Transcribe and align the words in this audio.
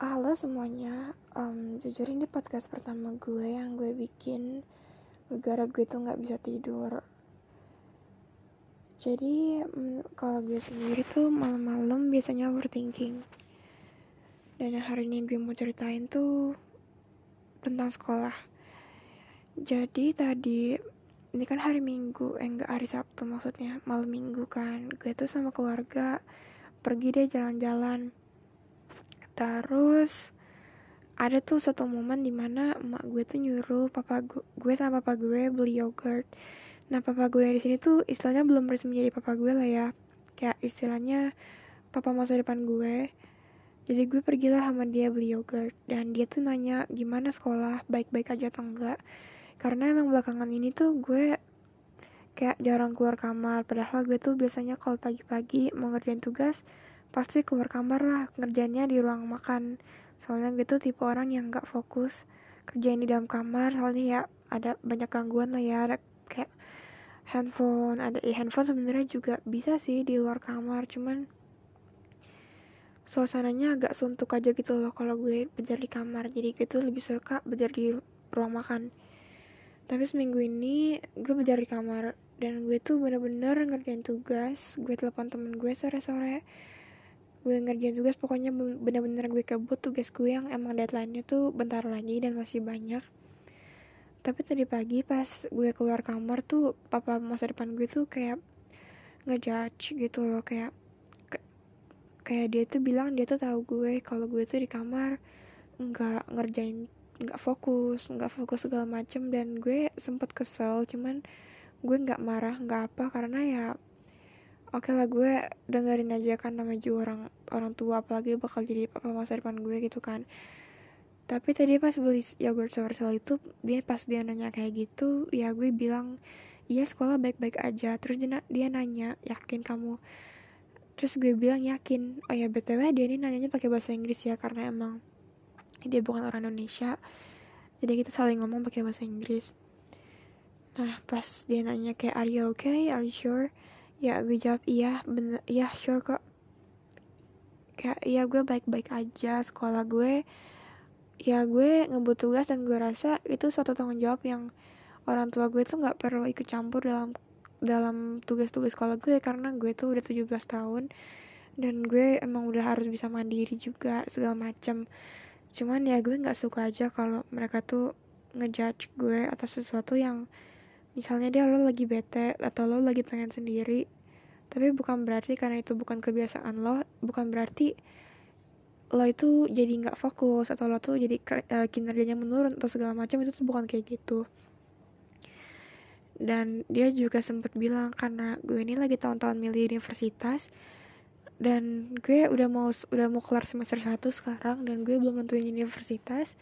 Halo 0.00 0.32
semuanya, 0.32 1.12
um, 1.36 1.76
jujur 1.76 2.08
ini 2.08 2.24
podcast 2.24 2.72
pertama 2.72 3.12
gue 3.20 3.52
yang 3.52 3.76
gue 3.76 3.92
bikin 3.92 4.64
gara 5.44 5.68
gue 5.68 5.84
tuh 5.84 6.00
nggak 6.00 6.16
bisa 6.24 6.40
tidur. 6.40 7.04
Jadi 8.96 9.60
mm, 9.60 10.16
kalau 10.16 10.40
gue 10.40 10.56
sendiri 10.56 11.04
tuh 11.04 11.28
malam-malam 11.28 12.08
biasanya 12.08 12.48
overthinking. 12.48 13.20
Dan 14.56 14.80
hari 14.80 15.04
ini 15.04 15.28
gue 15.28 15.36
mau 15.36 15.52
ceritain 15.52 16.08
tuh 16.08 16.56
tentang 17.60 17.92
sekolah. 17.92 18.32
Jadi 19.60 20.16
tadi 20.16 20.80
ini 21.36 21.44
kan 21.44 21.60
hari 21.60 21.84
Minggu, 21.84 22.40
eh 22.40 22.48
enggak 22.48 22.72
hari 22.72 22.88
Sabtu 22.88 23.28
maksudnya, 23.28 23.84
malam 23.84 24.08
Minggu 24.08 24.48
kan. 24.48 24.88
Gue 24.96 25.12
tuh 25.12 25.28
sama 25.28 25.52
keluarga 25.52 26.24
pergi 26.80 27.12
deh 27.12 27.28
jalan-jalan 27.28 28.16
terus 29.40 30.28
ada 31.16 31.40
tuh 31.40 31.64
satu 31.64 31.88
momen 31.88 32.20
di 32.20 32.28
mana 32.28 32.76
emak 32.76 33.04
gue 33.08 33.22
tuh 33.24 33.40
nyuruh 33.40 33.88
papa 33.88 34.20
gue, 34.20 34.44
gue 34.60 34.74
sama 34.76 35.00
papa 35.00 35.16
gue 35.16 35.48
beli 35.48 35.80
yogurt. 35.80 36.28
Nah 36.92 37.00
papa 37.00 37.32
gue 37.32 37.56
di 37.56 37.60
sini 37.60 37.80
tuh 37.80 38.04
istilahnya 38.04 38.44
belum 38.44 38.68
resmi 38.68 38.92
menjadi 38.92 39.16
papa 39.16 39.36
gue 39.36 39.52
lah 39.52 39.64
ya. 39.64 39.86
Kayak 40.36 40.60
istilahnya 40.60 41.32
papa 41.88 42.12
masa 42.12 42.36
depan 42.36 42.68
gue. 42.68 43.08
Jadi 43.88 44.02
gue 44.12 44.20
pergilah 44.20 44.60
sama 44.64 44.84
dia 44.84 45.08
beli 45.08 45.32
yogurt. 45.32 45.72
Dan 45.88 46.12
dia 46.12 46.28
tuh 46.28 46.44
nanya 46.44 46.84
gimana 46.92 47.32
sekolah? 47.32 47.84
Baik-baik 47.88 48.36
aja 48.36 48.52
atau 48.52 48.64
enggak? 48.64 49.00
Karena 49.56 49.92
emang 49.92 50.08
belakangan 50.08 50.48
ini 50.52 50.72
tuh 50.72 51.00
gue 51.00 51.36
kayak 52.32 52.60
jarang 52.60 52.96
keluar 52.96 53.20
kamar. 53.20 53.64
Padahal 53.64 54.04
gue 54.04 54.16
tuh 54.16 54.36
biasanya 54.36 54.80
kalau 54.80 54.96
pagi-pagi 54.96 55.72
mau 55.76 55.92
ngerjain 55.92 56.20
tugas 56.20 56.64
pasti 57.10 57.42
keluar 57.42 57.66
kamar 57.66 58.00
lah 58.02 58.22
kerjanya 58.38 58.86
di 58.86 59.02
ruang 59.02 59.26
makan. 59.26 59.82
Soalnya 60.22 60.54
gitu 60.54 60.78
tipe 60.78 61.02
orang 61.02 61.34
yang 61.34 61.50
nggak 61.50 61.66
fokus 61.66 62.26
kerjain 62.66 63.02
di 63.02 63.10
dalam 63.10 63.26
kamar. 63.26 63.74
Soalnya 63.74 64.04
ya 64.06 64.20
ada 64.50 64.78
banyak 64.82 65.10
gangguan 65.10 65.50
lah 65.54 65.62
ya 65.62 65.86
ada 65.90 65.96
kayak 66.30 66.50
handphone 67.30 68.02
ada 68.02 68.18
eh, 68.26 68.34
handphone 68.34 68.66
sebenarnya 68.66 69.06
juga 69.06 69.34
bisa 69.46 69.78
sih 69.82 70.06
di 70.06 70.18
luar 70.18 70.38
kamar. 70.38 70.86
Cuman 70.86 71.26
suasananya 73.10 73.74
agak 73.74 73.98
suntuk 73.98 74.30
aja 74.38 74.54
gitu 74.54 74.78
loh 74.78 74.94
kalau 74.94 75.18
gue 75.18 75.50
belajar 75.58 75.82
di 75.82 75.90
kamar. 75.90 76.30
Jadi 76.30 76.54
gitu 76.54 76.78
lebih 76.78 77.02
suka 77.02 77.42
belajar 77.42 77.74
di 77.74 77.98
ruang 78.30 78.54
makan. 78.54 78.94
Tapi 79.90 80.06
seminggu 80.06 80.38
ini 80.38 81.02
gue 81.18 81.34
belajar 81.34 81.58
di 81.58 81.66
kamar 81.66 82.14
dan 82.38 82.62
gue 82.62 82.78
tuh 82.78 83.02
bener-bener 83.02 83.58
ngerjain 83.66 84.06
tugas. 84.06 84.78
Gue 84.78 84.94
telepon 84.94 85.26
temen 85.26 85.58
gue 85.58 85.74
sore-sore 85.74 86.46
gue 87.40 87.56
ngerjain 87.56 87.96
tugas 87.96 88.20
pokoknya 88.20 88.52
bener-bener 88.52 89.24
gue 89.32 89.40
kebut 89.40 89.80
tugas 89.80 90.12
gue 90.12 90.28
yang 90.28 90.52
emang 90.52 90.76
deadline-nya 90.76 91.24
tuh 91.24 91.48
bentar 91.56 91.80
lagi 91.88 92.20
dan 92.20 92.36
masih 92.36 92.60
banyak. 92.60 93.00
Tapi 94.20 94.40
tadi 94.44 94.68
pagi 94.68 95.00
pas 95.00 95.48
gue 95.48 95.72
keluar 95.72 96.04
kamar 96.04 96.44
tuh 96.44 96.76
papa 96.92 97.16
masa 97.16 97.48
depan 97.48 97.72
gue 97.72 97.88
tuh 97.88 98.04
kayak 98.04 98.36
ngejudge 99.24 99.96
gitu 99.96 100.28
loh 100.28 100.44
kayak 100.44 100.76
kayak 102.20 102.52
dia 102.52 102.62
tuh 102.68 102.84
bilang 102.84 103.16
dia 103.16 103.24
tuh 103.24 103.40
tahu 103.40 103.64
gue 103.64 104.04
kalau 104.04 104.28
gue 104.28 104.44
tuh 104.44 104.60
di 104.60 104.68
kamar 104.68 105.16
nggak 105.80 106.28
ngerjain 106.36 106.84
nggak 107.20 107.40
fokus 107.40 108.12
nggak 108.12 108.28
fokus 108.28 108.68
segala 108.68 108.84
macem. 108.84 109.32
Dan 109.32 109.56
gue 109.56 109.88
sempet 109.96 110.36
kesel 110.36 110.84
cuman 110.84 111.24
gue 111.80 111.96
nggak 111.96 112.20
marah 112.20 112.60
nggak 112.60 112.92
apa 112.92 113.08
karena 113.08 113.40
ya 113.40 113.64
oke 114.70 114.90
lah 114.94 115.06
gue 115.10 115.50
dengerin 115.66 116.14
aja 116.14 116.38
kan 116.38 116.54
nama 116.54 116.74
juga 116.78 117.10
orang 117.10 117.20
orang 117.50 117.72
tua 117.74 118.02
apalagi 118.02 118.38
bakal 118.38 118.62
jadi 118.62 118.86
apa 118.86 119.10
masa 119.10 119.38
depan 119.38 119.58
gue 119.58 119.76
gitu 119.82 119.98
kan. 119.98 120.22
Tapi 121.30 121.54
tadi 121.54 121.78
pas 121.78 121.94
beli 121.94 122.22
yogurt 122.42 122.74
sourcell 122.74 123.14
itu 123.14 123.38
dia 123.62 123.82
pas 123.86 124.02
dia 124.02 124.26
nanya 124.26 124.50
kayak 124.50 124.74
gitu 124.74 125.30
ya 125.30 125.54
gue 125.54 125.70
bilang 125.70 126.18
iya 126.70 126.86
sekolah 126.86 127.18
baik-baik 127.18 127.58
aja. 127.58 127.98
Terus 127.98 128.18
dia, 128.22 128.42
dia 128.46 128.66
nanya 128.70 129.18
yakin 129.26 129.62
kamu? 129.62 129.98
Terus 130.98 131.18
gue 131.18 131.34
bilang 131.34 131.62
yakin. 131.62 132.22
Oh 132.26 132.34
ya 132.34 132.46
btw 132.50 132.90
dia 132.94 133.04
ini 133.06 133.18
nanyanya 133.18 133.50
pakai 133.50 133.70
bahasa 133.70 133.94
Inggris 133.94 134.22
ya 134.26 134.34
karena 134.38 134.70
emang 134.70 135.02
dia 135.82 136.02
bukan 136.02 136.26
orang 136.26 136.46
Indonesia. 136.46 136.98
Jadi 137.82 137.92
kita 138.04 138.10
saling 138.14 138.38
ngomong 138.42 138.66
pakai 138.66 138.86
bahasa 138.86 139.02
Inggris. 139.02 139.50
Nah 140.78 141.02
pas 141.10 141.26
dia 141.50 141.62
nanya 141.66 141.94
kayak 141.98 142.14
are 142.14 142.30
you 142.30 142.50
okay? 142.54 142.90
Are 142.94 143.02
you 143.02 143.10
sure 143.10 143.50
ya 144.00 144.24
gue 144.24 144.40
jawab 144.40 144.64
iya 144.64 145.04
bener 145.04 145.44
iya 145.46 145.68
sure 145.76 146.00
kok. 146.00 146.24
Kayak 147.76 148.00
ya 148.04 148.22
gue 148.24 148.42
baik-baik 148.44 148.88
aja. 148.92 149.44
Sekolah 149.44 149.84
gue 149.84 150.24
ya 151.20 151.44
gue 151.44 151.84
ngebut 151.84 152.16
tugas 152.16 152.48
dan 152.48 152.64
gue 152.64 152.80
rasa 152.80 153.20
itu 153.28 153.52
suatu 153.52 153.76
tanggung 153.76 154.00
jawab 154.00 154.24
yang 154.24 154.48
orang 155.04 155.28
tua 155.28 155.52
gue 155.52 155.60
tuh 155.68 155.76
nggak 155.76 156.00
perlu 156.00 156.24
ikut 156.24 156.48
campur 156.48 156.80
dalam 156.80 157.12
dalam 157.60 158.24
tugas-tugas 158.24 158.72
sekolah 158.72 158.96
gue 158.96 159.20
karena 159.20 159.52
gue 159.52 159.76
tuh 159.76 159.92
udah 159.92 160.00
17 160.00 160.24
tahun 160.48 160.88
dan 161.60 161.84
gue 161.84 162.16
emang 162.24 162.48
udah 162.48 162.72
harus 162.72 162.88
bisa 162.88 163.12
mandiri 163.12 163.52
juga 163.60 164.00
segala 164.08 164.32
macam 164.32 164.88
cuman 165.52 165.84
ya 165.84 166.00
gue 166.00 166.16
nggak 166.16 166.38
suka 166.40 166.72
aja 166.72 166.88
kalau 166.88 167.20
mereka 167.28 167.60
tuh 167.60 167.92
ngejudge 168.32 168.88
gue 168.96 169.28
atas 169.28 169.60
sesuatu 169.60 169.98
yang 170.00 170.24
misalnya 171.00 171.32
dia 171.32 171.48
lo 171.48 171.64
lagi 171.64 171.88
bete 171.88 172.36
atau 172.36 172.68
lo 172.68 172.76
lagi 172.84 173.00
pengen 173.00 173.32
sendiri 173.32 173.88
tapi 174.52 174.68
bukan 174.76 175.08
berarti 175.08 175.38
karena 175.40 175.64
itu 175.64 175.72
bukan 175.72 176.04
kebiasaan 176.04 176.60
lo 176.60 176.84
bukan 177.00 177.32
berarti 177.32 177.72
lo 178.90 179.06
itu 179.06 179.46
jadi 179.46 179.86
nggak 179.86 179.96
fokus 179.96 180.50
atau 180.50 180.66
lo 180.66 180.82
tuh 180.82 180.98
jadi 180.98 181.22
uh, 181.22 181.66
kinerjanya 181.70 182.18
menurun 182.18 182.58
atau 182.58 182.66
segala 182.66 182.90
macam 182.90 183.22
itu 183.22 183.30
tuh 183.30 183.46
bukan 183.46 183.70
kayak 183.70 183.86
gitu. 183.86 184.26
Dan 186.20 186.66
dia 186.68 186.90
juga 186.92 187.22
sempat 187.24 187.54
bilang 187.56 187.94
karena 187.94 188.36
gue 188.42 188.60
ini 188.60 188.76
lagi 188.76 188.98
tahun-tahun 188.98 189.40
milih 189.40 189.72
universitas 189.72 190.50
dan 191.40 191.94
gue 192.02 192.28
udah 192.28 192.50
mau 192.50 192.68
udah 192.68 193.06
mau 193.08 193.22
kelar 193.24 193.48
semester 193.48 193.80
1 193.80 193.96
sekarang 194.12 194.68
dan 194.68 194.84
gue 194.84 195.00
belum 195.00 195.24
nentuin 195.24 195.48
universitas 195.48 196.36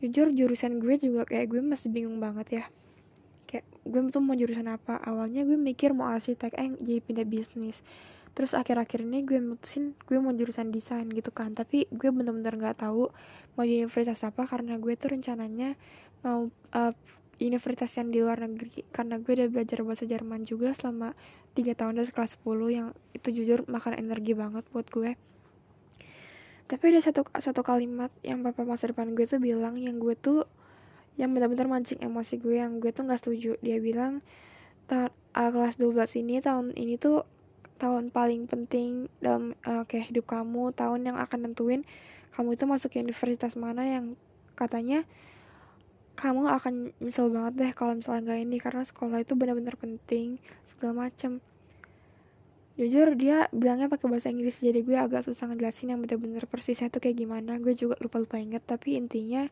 jujur 0.00 0.32
jurusan 0.32 0.80
gue 0.80 0.96
juga 0.96 1.28
kayak 1.28 1.52
gue 1.52 1.60
masih 1.60 1.92
bingung 1.92 2.16
banget 2.16 2.48
ya 2.48 2.64
kayak 3.52 3.68
gue 3.84 4.00
tuh 4.08 4.24
mau 4.24 4.32
jurusan 4.32 4.64
apa? 4.72 4.96
Awalnya 4.96 5.44
gue 5.44 5.60
mikir 5.60 5.92
mau 5.92 6.08
arsitek 6.08 6.56
eh 6.56 6.72
jadi 6.80 7.04
pindah 7.04 7.28
bisnis. 7.28 7.84
Terus 8.32 8.56
akhir-akhir 8.56 9.04
ini 9.04 9.28
gue 9.28 9.36
mutusin 9.44 9.92
gue 10.08 10.16
mau 10.16 10.32
jurusan 10.32 10.72
desain 10.72 11.04
gitu 11.12 11.28
kan. 11.36 11.52
Tapi 11.52 11.84
gue 11.92 12.08
bener-bener 12.08 12.56
nggak 12.56 12.80
tahu 12.80 13.12
mau 13.52 13.64
di 13.68 13.84
universitas 13.84 14.24
apa 14.24 14.48
karena 14.48 14.80
gue 14.80 14.96
tuh 14.96 15.12
rencananya 15.12 15.76
mau 16.24 16.48
uh, 16.72 16.92
universitas 17.36 17.92
yang 18.00 18.08
di 18.08 18.24
luar 18.24 18.40
negeri. 18.40 18.88
Karena 18.88 19.20
gue 19.20 19.32
udah 19.36 19.48
belajar 19.52 19.84
bahasa 19.84 20.08
Jerman 20.08 20.48
juga 20.48 20.72
selama 20.72 21.12
tiga 21.52 21.76
tahun 21.76 22.00
dari 22.00 22.08
kelas 22.08 22.40
10 22.40 22.48
yang 22.72 22.88
itu 23.12 23.28
jujur 23.28 23.68
makan 23.68 24.00
energi 24.00 24.32
banget 24.32 24.64
buat 24.72 24.88
gue. 24.88 25.20
Tapi 26.72 26.84
ada 26.88 27.04
satu 27.04 27.28
satu 27.36 27.60
kalimat 27.60 28.08
yang 28.24 28.40
bapak 28.40 28.64
masa 28.64 28.88
depan 28.88 29.12
gue 29.12 29.28
tuh 29.28 29.36
bilang 29.36 29.76
yang 29.76 30.00
gue 30.00 30.16
tuh 30.16 30.48
yang 31.20 31.30
benar-benar 31.36 31.68
mancing 31.68 32.00
emosi 32.00 32.40
gue 32.40 32.56
yang 32.56 32.80
gue 32.80 32.90
tuh 32.94 33.04
nggak 33.04 33.20
setuju. 33.20 33.60
Dia 33.60 33.78
bilang 33.82 34.24
uh, 34.88 35.10
kelas 35.32 35.76
12 35.80 36.20
ini 36.24 36.40
tahun 36.40 36.76
ini 36.76 36.96
tuh 37.00 37.24
tahun 37.80 38.14
paling 38.14 38.46
penting 38.46 39.10
dalam 39.18 39.58
uh, 39.66 39.82
kayak 39.88 40.14
hidup 40.14 40.30
kamu 40.30 40.70
tahun 40.76 41.10
yang 41.12 41.18
akan 41.18 41.50
nentuin 41.50 41.82
kamu 42.32 42.54
itu 42.54 42.64
masuk 42.64 42.94
universitas 42.94 43.58
mana 43.58 43.84
yang 43.84 44.14
katanya 44.54 45.04
kamu 46.14 46.48
akan 46.48 46.74
nyesel 47.00 47.32
banget 47.32 47.52
deh 47.58 47.72
kalau 47.72 47.96
misalnya 47.96 48.32
nggak 48.32 48.40
ini 48.44 48.56
karena 48.60 48.82
sekolah 48.84 49.18
itu 49.24 49.32
benar-benar 49.34 49.80
penting 49.80 50.36
segala 50.68 51.08
macem. 51.08 51.40
Jujur 52.76 53.12
dia 53.16 53.52
bilangnya 53.52 53.88
pakai 53.92 54.08
bahasa 54.08 54.32
Inggris 54.32 54.60
jadi 54.60 54.80
gue 54.80 54.96
agak 54.96 55.24
susah 55.28 55.48
ngejelasin 55.52 55.92
yang 55.92 56.00
benar-benar 56.00 56.48
persisnya 56.48 56.88
tuh 56.88 57.00
kayak 57.04 57.20
gimana. 57.20 57.60
Gue 57.60 57.76
juga 57.76 57.96
lupa-lupa 58.00 58.40
inget 58.40 58.64
tapi 58.64 58.96
intinya 58.96 59.48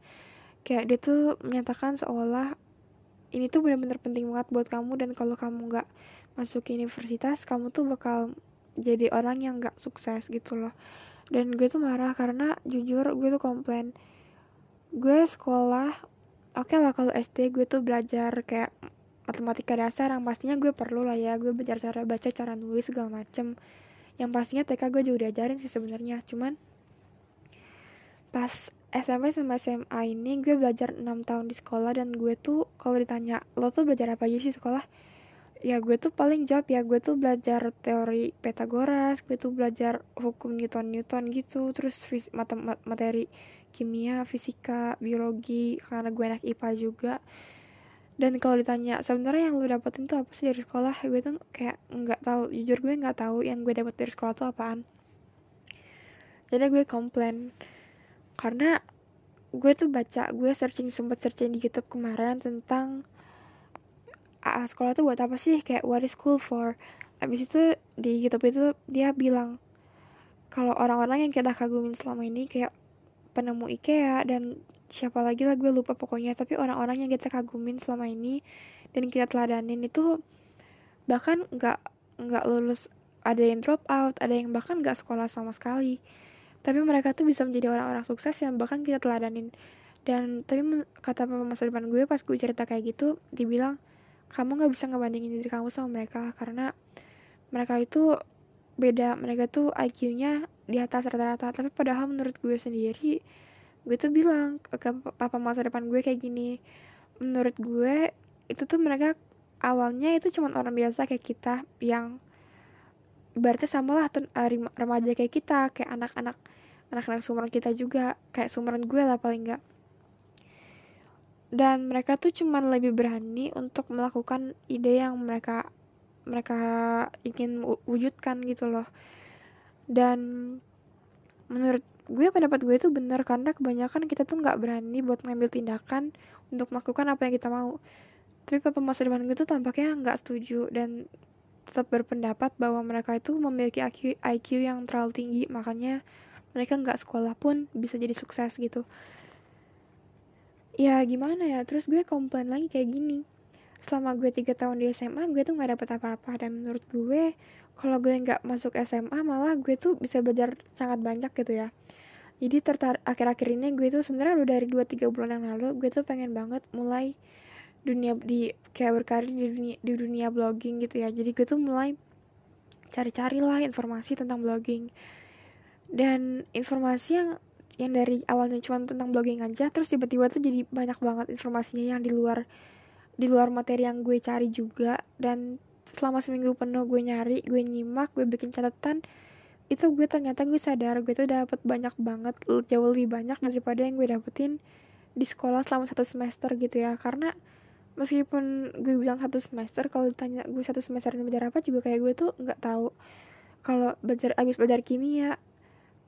kayak 0.67 0.85
dia 0.89 0.99
tuh 1.01 1.41
menyatakan 1.41 1.97
seolah 1.97 2.55
ini 3.31 3.47
tuh 3.47 3.63
benar-benar 3.63 4.03
penting 4.03 4.27
banget 4.31 4.49
buat 4.51 4.67
kamu 4.67 4.93
dan 4.99 5.11
kalau 5.15 5.39
kamu 5.39 5.71
nggak 5.71 5.89
masuk 6.35 6.67
universitas 6.71 7.47
kamu 7.47 7.71
tuh 7.71 7.87
bakal 7.87 8.35
jadi 8.79 9.11
orang 9.11 9.43
yang 9.43 9.55
nggak 9.59 9.77
sukses 9.79 10.31
gitu 10.31 10.59
loh. 10.59 10.75
Dan 11.31 11.55
gue 11.55 11.71
tuh 11.71 11.79
marah 11.79 12.11
karena 12.19 12.59
jujur 12.67 13.07
gue 13.15 13.29
tuh 13.31 13.43
komplain 13.43 13.95
gue 14.91 15.23
sekolah 15.23 15.95
oke 16.59 16.67
okay 16.67 16.83
lah 16.83 16.91
kalau 16.91 17.15
SD 17.15 17.55
gue 17.55 17.63
tuh 17.63 17.79
belajar 17.79 18.35
kayak 18.43 18.75
matematika 19.31 19.79
dasar 19.79 20.11
yang 20.11 20.27
pastinya 20.27 20.59
gue 20.59 20.75
perlu 20.75 21.07
lah 21.07 21.15
ya 21.15 21.39
gue 21.39 21.55
belajar 21.55 21.79
cara 21.79 22.03
baca 22.03 22.29
cara 22.35 22.59
nulis 22.59 22.91
segala 22.91 23.23
macem. 23.23 23.55
Yang 24.19 24.31
pastinya 24.35 24.63
TK 24.67 24.83
gue 24.91 25.03
juga 25.07 25.19
diajarin 25.31 25.63
sih 25.63 25.71
sebenarnya 25.71 26.27
cuman 26.27 26.59
pas 28.35 28.75
SMP 28.91 29.31
sama 29.31 29.55
SMA 29.55 30.01
ini 30.03 30.43
gue 30.43 30.59
belajar 30.59 30.91
6 30.91 31.07
tahun 31.23 31.47
di 31.47 31.55
sekolah 31.55 31.95
dan 31.95 32.11
gue 32.11 32.35
tuh 32.35 32.67
kalau 32.75 32.99
ditanya 32.99 33.39
lo 33.55 33.71
tuh 33.71 33.87
belajar 33.87 34.19
apa 34.19 34.27
aja 34.27 34.43
sih 34.43 34.51
sekolah? 34.51 34.83
Ya 35.63 35.79
gue 35.79 35.95
tuh 35.95 36.11
paling 36.11 36.43
jawab 36.51 36.67
ya 36.67 36.83
gue 36.83 36.99
tuh 36.99 37.15
belajar 37.15 37.71
teori 37.87 38.35
Pythagoras 38.43 39.23
gue 39.23 39.39
tuh 39.39 39.55
belajar 39.55 40.03
hukum 40.19 40.59
Newton 40.59 40.91
Newton 40.91 41.31
gitu 41.31 41.71
terus 41.71 42.03
fis 42.03 42.35
materi 42.83 43.31
kimia 43.71 44.27
fisika 44.27 44.99
biologi 44.99 45.79
karena 45.87 46.11
gue 46.11 46.25
anak 46.27 46.43
IPA 46.43 46.71
juga. 46.75 47.15
Dan 48.19 48.43
kalau 48.43 48.59
ditanya 48.59 49.07
sebenarnya 49.07 49.49
yang 49.49 49.57
lu 49.63 49.71
dapetin 49.71 50.11
tuh 50.11 50.27
apa 50.27 50.35
sih 50.35 50.51
dari 50.51 50.67
sekolah? 50.67 50.99
Gue 51.07 51.23
tuh 51.23 51.39
kayak 51.55 51.79
nggak 51.95 52.21
tahu 52.27 52.51
jujur 52.51 52.83
gue 52.83 52.95
nggak 52.99 53.23
tahu 53.23 53.47
yang 53.47 53.63
gue 53.63 53.71
dapet 53.71 53.95
dari 53.95 54.11
sekolah 54.11 54.35
tuh 54.35 54.51
apaan. 54.51 54.83
Jadi 56.51 56.67
gue 56.67 56.83
komplain 56.83 57.55
karena 58.41 58.81
gue 59.53 59.73
tuh 59.77 59.93
baca 59.93 60.33
gue 60.33 60.49
searching 60.57 60.89
sempet 60.89 61.21
searching 61.21 61.53
di 61.53 61.61
YouTube 61.61 61.93
kemarin 61.93 62.41
tentang 62.41 63.05
ah, 64.41 64.65
sekolah 64.65 64.97
tuh 64.97 65.05
buat 65.05 65.21
apa 65.21 65.37
sih? 65.37 65.61
Kayak 65.61 65.85
what 65.85 66.01
is 66.01 66.17
school 66.17 66.41
for? 66.41 66.81
Abis 67.21 67.45
itu 67.45 67.77
di 68.01 68.25
YouTube 68.25 68.49
itu 68.49 68.65
dia 68.89 69.13
bilang 69.13 69.61
kalau 70.49 70.73
orang-orang 70.73 71.29
yang 71.29 71.33
kita 71.37 71.53
kagumin 71.53 71.93
selama 71.93 72.25
ini 72.25 72.49
kayak 72.49 72.73
penemu 73.37 73.69
IKEA 73.77 74.25
dan 74.25 74.57
siapa 74.89 75.21
lagi 75.21 75.45
lah 75.45 75.61
gue 75.61 75.69
lupa 75.69 75.93
pokoknya. 75.93 76.33
Tapi 76.33 76.57
orang-orang 76.57 77.05
yang 77.05 77.11
kita 77.13 77.29
kagumin 77.29 77.77
selama 77.77 78.09
ini 78.09 78.41
dan 78.97 79.13
kita 79.13 79.29
teladanin 79.29 79.85
itu 79.85 80.25
bahkan 81.05 81.45
nggak 81.53 81.77
nggak 82.17 82.45
lulus 82.49 82.89
ada 83.21 83.43
yang 83.45 83.61
drop 83.61 83.85
out 83.91 84.17
ada 84.23 84.33
yang 84.33 84.55
bahkan 84.55 84.81
nggak 84.81 84.97
sekolah 84.97 85.29
sama 85.29 85.53
sekali 85.53 86.01
tapi 86.61 86.79
mereka 86.85 87.17
tuh 87.17 87.25
bisa 87.25 87.47
menjadi 87.47 87.73
orang-orang 87.73 88.05
sukses 88.05 88.37
yang 88.41 88.61
bahkan 88.61 88.85
kita 88.85 89.01
teladanin. 89.01 89.53
Dan 90.05 90.45
tapi 90.49 90.85
kata 91.05 91.29
papa 91.29 91.45
masa 91.45 91.69
depan 91.69 91.89
gue 91.89 92.09
pas 92.09 92.21
gue 92.21 92.37
cerita 92.37 92.65
kayak 92.65 92.97
gitu 92.97 93.21
dibilang 93.33 93.77
kamu 94.33 94.63
nggak 94.63 94.73
bisa 94.73 94.89
ngebandingin 94.89 95.43
diri 95.43 95.49
kamu 95.51 95.69
sama 95.69 96.01
mereka 96.01 96.33
karena 96.39 96.73
mereka 97.53 97.77
itu 97.83 98.17
beda 98.81 99.19
mereka 99.19 99.51
tuh 99.51 99.69
IQ-nya 99.77 100.49
di 100.65 100.79
atas 100.81 101.09
rata-rata. 101.09 101.53
Tapi 101.53 101.69
padahal 101.69 102.09
menurut 102.09 102.37
gue 102.41 102.57
sendiri 102.57 103.21
gue 103.85 103.97
tuh 103.97 104.13
bilang 104.13 104.61
ke 104.61 104.77
papa 105.17 105.37
masa 105.41 105.65
depan 105.65 105.89
gue 105.89 106.05
kayak 106.05 106.21
gini 106.21 106.61
menurut 107.17 107.57
gue 107.57 108.13
itu 108.53 108.63
tuh 108.69 108.77
mereka 108.77 109.17
awalnya 109.61 110.13
itu 110.17 110.29
cuma 110.33 110.53
orang 110.53 110.73
biasa 110.77 111.09
kayak 111.09 111.25
kita 111.25 111.55
yang 111.81 112.21
berarti 113.37 113.65
sama 113.65 113.97
lah 113.97 114.09
eh, 114.13 114.61
remaja 114.75 115.13
kayak 115.15 115.33
kita 115.33 115.71
kayak 115.71 115.91
anak-anak 115.97 116.37
anak-anak 116.91 117.23
sumuran 117.23 117.51
kita 117.51 117.71
juga 117.75 118.19
kayak 118.35 118.51
sumuran 118.51 118.87
gue 118.87 119.03
lah 119.03 119.19
paling 119.19 119.47
enggak 119.47 119.63
dan 121.51 121.91
mereka 121.91 122.15
tuh 122.15 122.31
cuman 122.31 122.71
lebih 122.71 122.95
berani 122.95 123.51
untuk 123.59 123.91
melakukan 123.91 124.55
ide 124.71 125.03
yang 125.03 125.19
mereka 125.19 125.67
mereka 126.23 126.61
ingin 127.27 127.67
wujudkan 127.91 128.39
gitu 128.47 128.71
loh. 128.71 128.87
Dan 129.91 130.19
menurut 131.51 131.83
gue 132.07 132.27
pendapat 132.31 132.63
gue 132.63 132.75
itu 132.79 132.87
benar 132.95 133.27
karena 133.27 133.51
kebanyakan 133.51 134.07
kita 134.07 134.23
tuh 134.23 134.39
nggak 134.39 134.63
berani 134.63 135.03
buat 135.03 135.27
ngambil 135.27 135.51
tindakan 135.51 136.15
untuk 136.55 136.71
melakukan 136.71 137.11
apa 137.11 137.27
yang 137.27 137.35
kita 137.35 137.51
mau. 137.51 137.83
Tapi 138.47 138.63
papa 138.63 138.79
masa 138.79 139.03
depan 139.03 139.27
gue 139.27 139.35
tuh 139.35 139.51
tampaknya 139.51 139.99
nggak 139.99 140.23
setuju 140.23 140.71
dan 140.71 141.11
tetap 141.67 141.91
berpendapat 141.91 142.55
bahwa 142.63 142.79
mereka 142.87 143.19
itu 143.19 143.35
memiliki 143.35 143.83
IQ 144.23 144.49
yang 144.63 144.87
terlalu 144.87 145.11
tinggi. 145.11 145.43
Makanya 145.51 146.07
mereka 146.53 146.75
nggak 146.79 146.99
sekolah 147.03 147.35
pun 147.39 147.71
bisa 147.77 147.97
jadi 147.97 148.15
sukses 148.15 148.59
gitu. 148.59 148.83
Ya 150.79 150.99
gimana 151.05 151.45
ya? 151.47 151.61
Terus 151.69 151.87
gue 151.87 152.03
komplain 152.03 152.49
lagi 152.49 152.73
kayak 152.73 152.89
gini. 152.91 153.29
Selama 153.85 154.17
gue 154.17 154.33
tiga 154.33 154.57
tahun 154.57 154.81
di 154.81 154.93
SMA 154.93 155.29
gue 155.31 155.43
tuh 155.45 155.55
nggak 155.57 155.77
dapet 155.77 155.89
apa-apa. 156.01 156.41
Dan 156.41 156.63
menurut 156.63 156.85
gue 156.89 157.35
kalau 157.77 157.97
gue 158.01 158.13
nggak 158.13 158.45
masuk 158.45 158.77
SMA 158.85 159.21
malah 159.23 159.57
gue 159.57 159.75
tuh 159.77 159.97
bisa 159.97 160.21
belajar 160.25 160.57
sangat 160.75 161.01
banyak 161.01 161.31
gitu 161.33 161.53
ya. 161.53 161.69
Jadi 162.41 162.57
tertar 162.65 162.97
akhir-akhir 163.05 163.49
ini 163.53 163.77
gue 163.77 163.93
tuh 163.93 164.01
sebenarnya 164.01 164.41
udah 164.41 164.47
dari 164.49 164.67
2-3 164.67 165.13
bulan 165.13 165.29
yang 165.37 165.45
lalu 165.57 165.77
gue 165.77 165.89
tuh 165.93 166.05
pengen 166.09 166.33
banget 166.33 166.65
mulai 166.73 167.13
dunia 167.85 168.17
di 168.17 168.53
kayak 168.73 169.05
berkarir 169.05 169.29
di 169.29 169.49
dunia 169.53 169.77
di 169.81 169.93
dunia 169.93 170.27
blogging 170.33 170.81
gitu 170.81 171.05
ya. 171.05 171.13
Jadi 171.13 171.37
gue 171.37 171.45
tuh 171.45 171.61
mulai 171.61 171.97
cari-cari 172.89 173.45
lah 173.45 173.61
informasi 173.61 174.17
tentang 174.17 174.41
blogging 174.41 174.89
dan 175.91 176.47
informasi 176.55 177.11
yang 177.19 177.31
yang 177.81 177.97
dari 177.97 178.21
awalnya 178.29 178.61
cuma 178.61 178.85
tentang 178.85 179.09
blogging 179.09 179.41
aja 179.41 179.73
terus 179.73 179.89
tiba-tiba 179.89 180.29
tuh 180.29 180.45
jadi 180.45 180.69
banyak 180.69 181.01
banget 181.01 181.27
informasinya 181.33 181.97
yang 181.97 182.01
di 182.05 182.13
luar 182.13 182.45
di 183.21 183.29
luar 183.29 183.53
materi 183.53 183.85
yang 183.85 184.01
gue 184.01 184.17
cari 184.17 184.49
juga. 184.49 185.01
Dan 185.21 185.61
selama 185.85 186.25
seminggu 186.25 186.57
penuh 186.57 186.89
gue 186.89 187.01
nyari 187.05 187.45
gue 187.45 187.61
nyimak 187.61 188.15
gue 188.17 188.25
bikin 188.25 188.55
catatan 188.55 189.03
itu 189.71 189.87
gue 189.91 190.07
ternyata 190.07 190.47
gue 190.47 190.59
sadar 190.59 190.99
gue 191.03 191.15
tuh 191.15 191.27
dapat 191.31 191.59
banyak 191.63 191.95
banget 191.99 192.35
jauh 192.47 192.89
lebih 192.91 193.11
banyak 193.11 193.39
daripada 193.39 193.87
yang 193.87 193.99
gue 193.99 194.07
dapetin 194.07 194.59
di 195.15 195.27
sekolah 195.27 195.67
selama 195.67 195.85
satu 195.91 196.05
semester 196.07 196.53
gitu 196.57 196.81
ya. 196.81 196.95
Karena 196.97 197.35
meskipun 197.99 198.77
gue 198.81 198.95
bilang 198.97 199.19
satu 199.19 199.37
semester 199.43 199.91
kalau 199.93 200.09
ditanya 200.09 200.47
gue 200.47 200.63
satu 200.63 200.81
semester 200.81 201.13
ini 201.17 201.27
belajar 201.27 201.51
apa 201.53 201.61
juga 201.61 201.85
kayak 201.85 201.99
gue 202.01 202.13
tuh 202.17 202.31
nggak 202.39 202.61
tahu 202.63 202.95
kalau 203.61 203.93
belajar 204.01 204.33
abis 204.41 204.57
belajar 204.57 204.81
kimia 204.81 205.37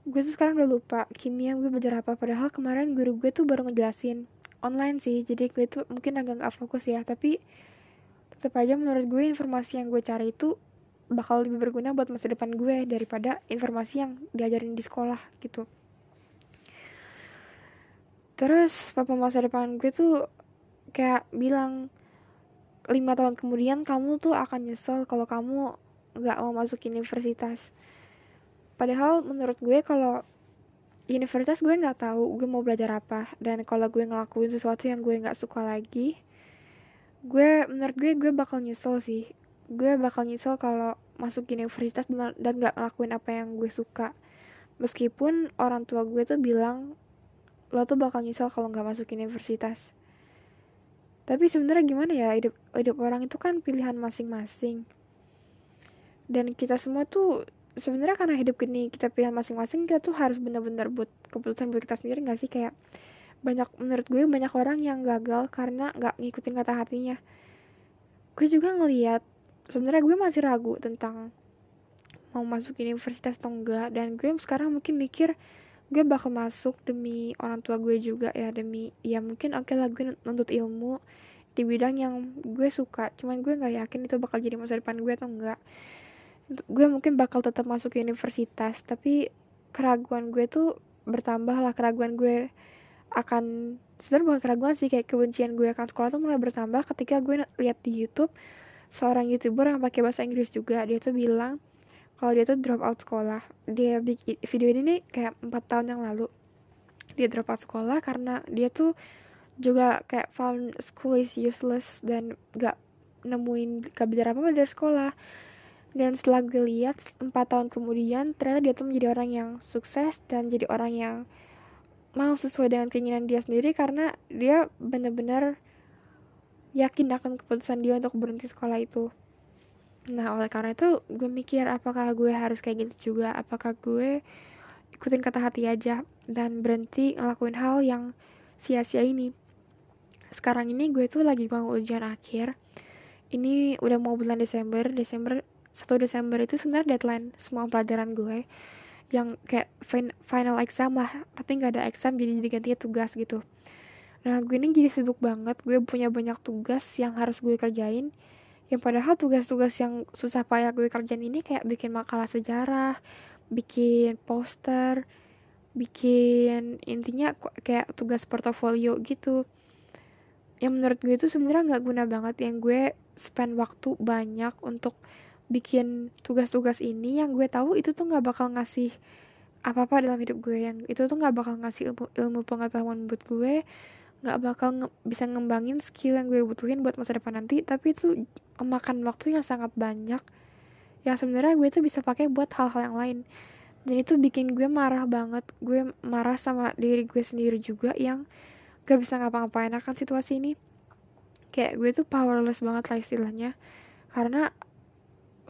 gue 0.03 0.21
tuh 0.27 0.35
sekarang 0.35 0.59
udah 0.59 0.71
lupa 0.71 1.01
kimia 1.15 1.55
gue 1.55 1.71
belajar 1.71 2.03
apa 2.03 2.19
padahal 2.19 2.51
kemarin 2.51 2.99
guru 2.99 3.15
gue 3.23 3.31
tuh 3.31 3.47
baru 3.47 3.71
ngejelasin 3.71 4.27
online 4.59 4.99
sih 4.99 5.23
jadi 5.23 5.47
gue 5.47 5.71
tuh 5.71 5.87
mungkin 5.87 6.19
agak 6.19 6.43
gak 6.43 6.55
fokus 6.59 6.91
ya 6.91 7.07
tapi 7.07 7.39
tetap 8.35 8.59
aja 8.59 8.75
menurut 8.75 9.07
gue 9.07 9.23
informasi 9.31 9.79
yang 9.79 9.95
gue 9.95 10.03
cari 10.03 10.35
itu 10.35 10.59
bakal 11.07 11.47
lebih 11.47 11.71
berguna 11.71 11.95
buat 11.95 12.11
masa 12.11 12.35
depan 12.35 12.51
gue 12.51 12.83
daripada 12.89 13.39
informasi 13.47 14.03
yang 14.03 14.19
diajarin 14.33 14.75
di 14.75 14.83
sekolah 14.83 15.21
gitu. 15.45 15.69
Terus 18.35 18.91
papa 18.97 19.15
masa 19.15 19.45
depan 19.45 19.79
gue 19.79 19.93
tuh 19.95 20.27
kayak 20.91 21.29
bilang 21.31 21.93
lima 22.91 23.15
tahun 23.15 23.39
kemudian 23.39 23.87
kamu 23.87 24.19
tuh 24.19 24.35
akan 24.35 24.67
nyesel 24.67 25.07
kalau 25.07 25.31
kamu 25.31 25.79
nggak 26.19 26.39
mau 26.43 26.51
masuk 26.51 26.83
universitas 26.91 27.71
padahal 28.83 29.23
menurut 29.23 29.55
gue 29.63 29.79
kalau 29.87 30.27
universitas 31.07 31.63
gue 31.63 31.71
nggak 31.71 32.03
tahu 32.03 32.43
gue 32.43 32.51
mau 32.51 32.67
belajar 32.67 32.99
apa. 32.99 33.31
Dan 33.39 33.63
kalau 33.63 33.87
gue 33.87 34.03
ngelakuin 34.03 34.51
sesuatu 34.51 34.91
yang 34.91 35.07
gue 35.07 35.23
nggak 35.23 35.39
suka 35.39 35.63
lagi 35.63 36.19
gue 37.23 37.71
menurut 37.71 37.95
gue 37.95 38.19
gue 38.19 38.33
bakal 38.35 38.59
nyesel 38.59 38.99
sih. 38.99 39.31
Gue 39.71 39.95
bakal 39.95 40.27
nyesel 40.27 40.59
kalau 40.59 40.99
masuk 41.23 41.47
universitas 41.55 42.11
dan 42.11 42.55
nggak 42.59 42.75
ngelakuin 42.75 43.15
apa 43.15 43.31
yang 43.31 43.55
gue 43.55 43.71
suka. 43.71 44.11
Meskipun 44.83 45.55
orang 45.63 45.87
tua 45.87 46.03
gue 46.03 46.27
tuh 46.27 46.43
bilang 46.43 46.99
lo 47.71 47.87
tuh 47.87 47.95
bakal 47.95 48.27
nyesel 48.27 48.51
kalau 48.51 48.67
nggak 48.75 48.83
masuk 48.83 49.07
universitas. 49.15 49.95
Tapi 51.23 51.47
sebenarnya 51.47 51.87
gimana 51.87 52.13
ya 52.19 52.35
hidup 52.35 52.59
hidup 52.75 52.99
orang 52.99 53.23
itu 53.23 53.39
kan 53.39 53.63
pilihan 53.63 53.95
masing-masing. 53.95 54.83
Dan 56.27 56.59
kita 56.59 56.75
semua 56.75 57.07
tuh 57.07 57.47
sebenarnya 57.79 58.17
karena 58.19 58.37
hidup 58.37 58.57
ini 58.65 58.93
kita 58.93 59.09
pilihan 59.09 59.33
masing-masing 59.33 59.89
kita 59.89 60.01
tuh 60.05 60.13
harus 60.17 60.37
benar-benar 60.37 60.93
buat 60.93 61.09
keputusan 61.33 61.73
buat 61.73 61.83
kita 61.85 62.01
sendiri 62.01 62.21
nggak 62.25 62.39
sih? 62.39 62.51
Kayak 62.53 62.77
banyak 63.43 63.69
menurut 63.81 64.07
gue 64.07 64.23
banyak 64.23 64.53
orang 64.55 64.79
yang 64.81 65.03
gagal 65.03 65.51
karena 65.51 65.91
nggak 65.97 66.15
ngikutin 66.21 66.55
kata 66.57 66.73
hatinya. 66.79 67.17
Gue 68.37 68.47
juga 68.49 68.73
ngeliat 68.77 69.23
sebenarnya 69.69 70.03
gue 70.05 70.17
masih 70.17 70.41
ragu 70.45 70.75
tentang 70.79 71.33
mau 72.33 72.45
masuk 72.49 72.81
universitas 72.81 73.37
atau 73.37 73.53
enggak 73.53 73.93
dan 73.93 74.17
gue 74.17 74.29
sekarang 74.41 74.73
mungkin 74.73 74.97
mikir 74.97 75.37
gue 75.93 76.03
bakal 76.09 76.33
masuk 76.33 76.73
demi 76.89 77.37
orang 77.37 77.61
tua 77.61 77.77
gue 77.77 78.01
juga 78.01 78.33
ya 78.33 78.49
demi 78.49 78.97
ya 79.05 79.21
mungkin 79.21 79.53
oke 79.53 79.69
okay 79.69 79.77
lah 79.77 79.93
gue 79.93 80.17
nuntut 80.25 80.49
ilmu 80.49 80.97
di 81.53 81.69
bidang 81.69 82.01
yang 82.01 82.33
gue 82.41 82.73
suka 82.73 83.13
cuman 83.21 83.45
gue 83.45 83.53
nggak 83.61 83.77
yakin 83.85 84.09
itu 84.09 84.17
bakal 84.17 84.41
jadi 84.41 84.57
masa 84.57 84.81
depan 84.81 84.97
gue 84.97 85.13
atau 85.13 85.29
enggak 85.29 85.61
gue 86.57 86.87
mungkin 86.89 87.17
bakal 87.17 87.41
tetap 87.41 87.65
masuk 87.65 87.97
ke 87.97 87.99
universitas 88.03 88.85
tapi 88.85 89.33
keraguan 89.73 90.35
gue 90.35 90.45
tuh 90.47 90.77
bertambah 91.09 91.57
lah 91.59 91.73
keraguan 91.73 92.15
gue 92.15 92.53
akan 93.13 93.77
sebenarnya 94.01 94.27
bukan 94.27 94.41
keraguan 94.41 94.75
sih 94.75 94.89
kayak 94.89 95.07
kebencian 95.07 95.55
gue 95.55 95.69
akan 95.71 95.87
sekolah 95.89 96.09
tuh 96.13 96.21
mulai 96.21 96.41
bertambah 96.41 96.83
ketika 96.95 97.21
gue 97.21 97.45
lihat 97.61 97.79
di 97.85 97.93
YouTube 97.93 98.33
seorang 98.93 99.33
youtuber 99.33 99.73
yang 99.73 99.81
pakai 99.81 100.05
bahasa 100.05 100.21
Inggris 100.21 100.53
juga. 100.53 100.85
Dia 100.85 101.01
tuh 101.01 101.17
bilang 101.17 101.57
kalau 102.21 102.37
dia 102.37 102.45
tuh 102.45 102.61
drop 102.61 102.85
out 102.85 103.01
sekolah. 103.01 103.41
Dia 103.65 103.99
bikin 104.05 104.37
video 104.45 104.69
ini 104.69 104.81
nih 104.85 105.01
kayak 105.09 105.33
empat 105.41 105.63
tahun 105.67 105.97
yang 105.97 106.01
lalu. 106.05 106.29
Dia 107.17 107.27
drop 107.33 107.49
out 107.49 107.61
sekolah 107.65 107.99
karena 108.05 108.45
dia 108.53 108.69
tuh 108.69 108.93
juga 109.57 110.05
kayak 110.09 110.33
found 110.33 110.77
school 110.81 111.17
is 111.17 111.37
useless 111.37 112.01
dan 112.05 112.37
gak 112.57 112.77
nemuin 113.23 113.93
apa 113.95 114.33
apa 114.35 114.51
dari 114.51 114.67
sekolah 114.67 115.11
dan 115.93 116.17
setelah 116.17 116.41
gue 116.41 116.65
lihat 116.65 116.97
empat 117.21 117.53
tahun 117.53 117.69
kemudian 117.69 118.33
ternyata 118.33 118.61
dia 118.65 118.73
tuh 118.73 118.89
menjadi 118.89 119.07
orang 119.13 119.29
yang 119.29 119.49
sukses 119.61 120.25
dan 120.25 120.49
jadi 120.49 120.65
orang 120.73 120.93
yang 120.93 121.17
mau 122.13 122.37
sesuai 122.37 122.73
dengan 122.73 122.89
keinginan 122.89 123.29
dia 123.29 123.41
sendiri 123.41 123.73
karena 123.73 124.13
dia 124.29 124.69
benar-benar 124.81 125.57
yakin 126.73 127.13
akan 127.13 127.37
keputusan 127.41 127.85
dia 127.85 128.01
untuk 128.01 128.17
berhenti 128.17 128.49
sekolah 128.49 128.81
itu. 128.81 129.13
Nah 130.09 130.37
oleh 130.37 130.49
karena 130.49 130.73
itu 130.73 131.05
gue 131.09 131.29
mikir 131.29 131.69
apakah 131.69 132.13
gue 132.17 132.33
harus 132.33 132.65
kayak 132.65 132.89
gitu 132.89 133.13
juga? 133.13 133.33
Apakah 133.37 133.77
gue 133.77 134.25
ikutin 134.97 135.21
kata 135.21 135.41
hati 135.41 135.69
aja 135.69 136.05
dan 136.25 136.65
berhenti 136.65 137.17
ngelakuin 137.17 137.57
hal 137.57 137.85
yang 137.85 138.03
sia-sia 138.61 139.05
ini? 139.05 139.37
Sekarang 140.33 140.73
ini 140.73 140.89
gue 140.89 141.05
tuh 141.09 141.25
lagi 141.25 141.49
mau 141.53 141.69
ujian 141.77 142.01
akhir. 142.01 142.57
Ini 143.33 143.81
udah 143.81 143.97
mau 144.01 144.17
bulan 144.17 144.41
Desember. 144.41 144.89
Desember 144.89 145.45
1 145.73 145.89
Desember 145.97 146.39
itu 146.41 146.61
sebenarnya 146.61 146.97
deadline 146.97 147.33
semua 147.41 147.65
pelajaran 147.69 148.13
gue 148.13 148.45
yang 149.13 149.37
kayak 149.45 149.69
final 150.25 150.57
exam 150.61 150.97
lah 150.97 151.09
tapi 151.37 151.61
nggak 151.61 151.77
ada 151.77 151.83
exam 151.85 152.17
jadi 152.17 152.41
digantinya 152.41 152.79
tugas 152.81 153.13
gitu. 153.13 153.45
Nah 154.25 154.41
gue 154.41 154.57
ini 154.57 154.73
jadi 154.73 154.89
sibuk 154.89 155.21
banget 155.21 155.61
gue 155.65 155.77
punya 155.85 156.09
banyak 156.09 156.41
tugas 156.41 156.85
yang 156.97 157.17
harus 157.17 157.41
gue 157.45 157.57
kerjain 157.61 158.13
yang 158.73 158.81
padahal 158.81 159.21
tugas-tugas 159.21 159.77
yang 159.77 160.09
susah 160.17 160.49
payah 160.49 160.73
gue 160.73 160.89
kerjain 160.89 161.21
ini 161.21 161.45
kayak 161.45 161.69
bikin 161.69 161.93
makalah 161.93 162.25
sejarah 162.25 162.97
bikin 163.53 164.17
poster 164.25 165.05
bikin 165.73 166.81
intinya 166.85 167.33
kayak 167.65 167.93
tugas 167.97 168.29
portofolio 168.29 169.01
gitu. 169.01 169.49
Yang 170.61 170.73
menurut 170.73 170.99
gue 171.01 171.15
itu 171.17 171.27
sebenarnya 171.33 171.75
nggak 171.75 171.83
guna 171.85 172.03
banget 172.09 172.49
yang 172.49 172.61
gue 172.61 172.93
spend 173.17 173.57
waktu 173.57 173.97
banyak 173.99 174.53
untuk 174.65 174.97
bikin 175.53 176.09
tugas-tugas 176.25 176.81
ini 176.81 177.21
yang 177.21 177.37
gue 177.37 177.47
tahu 177.47 177.77
itu 177.77 177.93
tuh 177.93 178.09
nggak 178.09 178.25
bakal 178.25 178.49
ngasih 178.57 178.91
apa-apa 179.63 180.03
dalam 180.03 180.19
hidup 180.19 180.41
gue. 180.43 180.59
Yang 180.59 180.77
itu 180.89 181.01
tuh 181.07 181.17
nggak 181.21 181.35
bakal 181.37 181.55
ngasih 181.61 181.93
ilmu, 181.93 182.05
ilmu 182.17 182.41
pengetahuan 182.43 183.07
buat 183.07 183.23
gue. 183.29 183.63
Nggak 184.25 184.39
bakal 184.43 184.69
nge 184.75 184.89
bisa 185.05 185.25
ngembangin 185.29 185.79
skill 185.85 186.17
yang 186.17 186.27
gue 186.33 186.41
butuhin 186.43 186.81
buat 186.81 186.97
masa 186.97 187.15
depan 187.15 187.39
nanti. 187.39 187.61
Tapi 187.61 187.95
itu 187.95 188.27
memakan 188.59 189.05
waktu 189.07 189.39
yang 189.39 189.45
sangat 189.45 189.71
banyak 189.77 190.23
yang 191.03 191.17
sebenarnya 191.19 191.59
gue 191.59 191.69
tuh 191.71 191.83
bisa 191.83 191.99
pakai 192.01 192.31
buat 192.31 192.51
hal-hal 192.55 192.91
yang 192.91 192.97
lain. 192.97 193.19
Dan 193.83 193.99
itu 193.99 194.15
bikin 194.15 194.55
gue 194.55 194.71
marah 194.71 195.03
banget. 195.11 195.43
Gue 195.59 195.91
marah 196.07 196.39
sama 196.39 196.71
diri 196.79 197.03
gue 197.03 197.23
sendiri 197.23 197.59
juga 197.59 197.91
yang 197.99 198.27
gak 198.87 198.99
bisa 199.03 199.19
ngapa-ngapain 199.19 199.75
akan 199.75 199.95
situasi 199.99 200.39
ini. 200.39 200.55
Kayak 201.51 201.73
gue 201.79 201.91
tuh 201.91 202.05
powerless 202.07 202.63
banget 202.63 202.85
lah 202.87 202.99
istilahnya. 203.03 203.51
Karena 204.15 204.55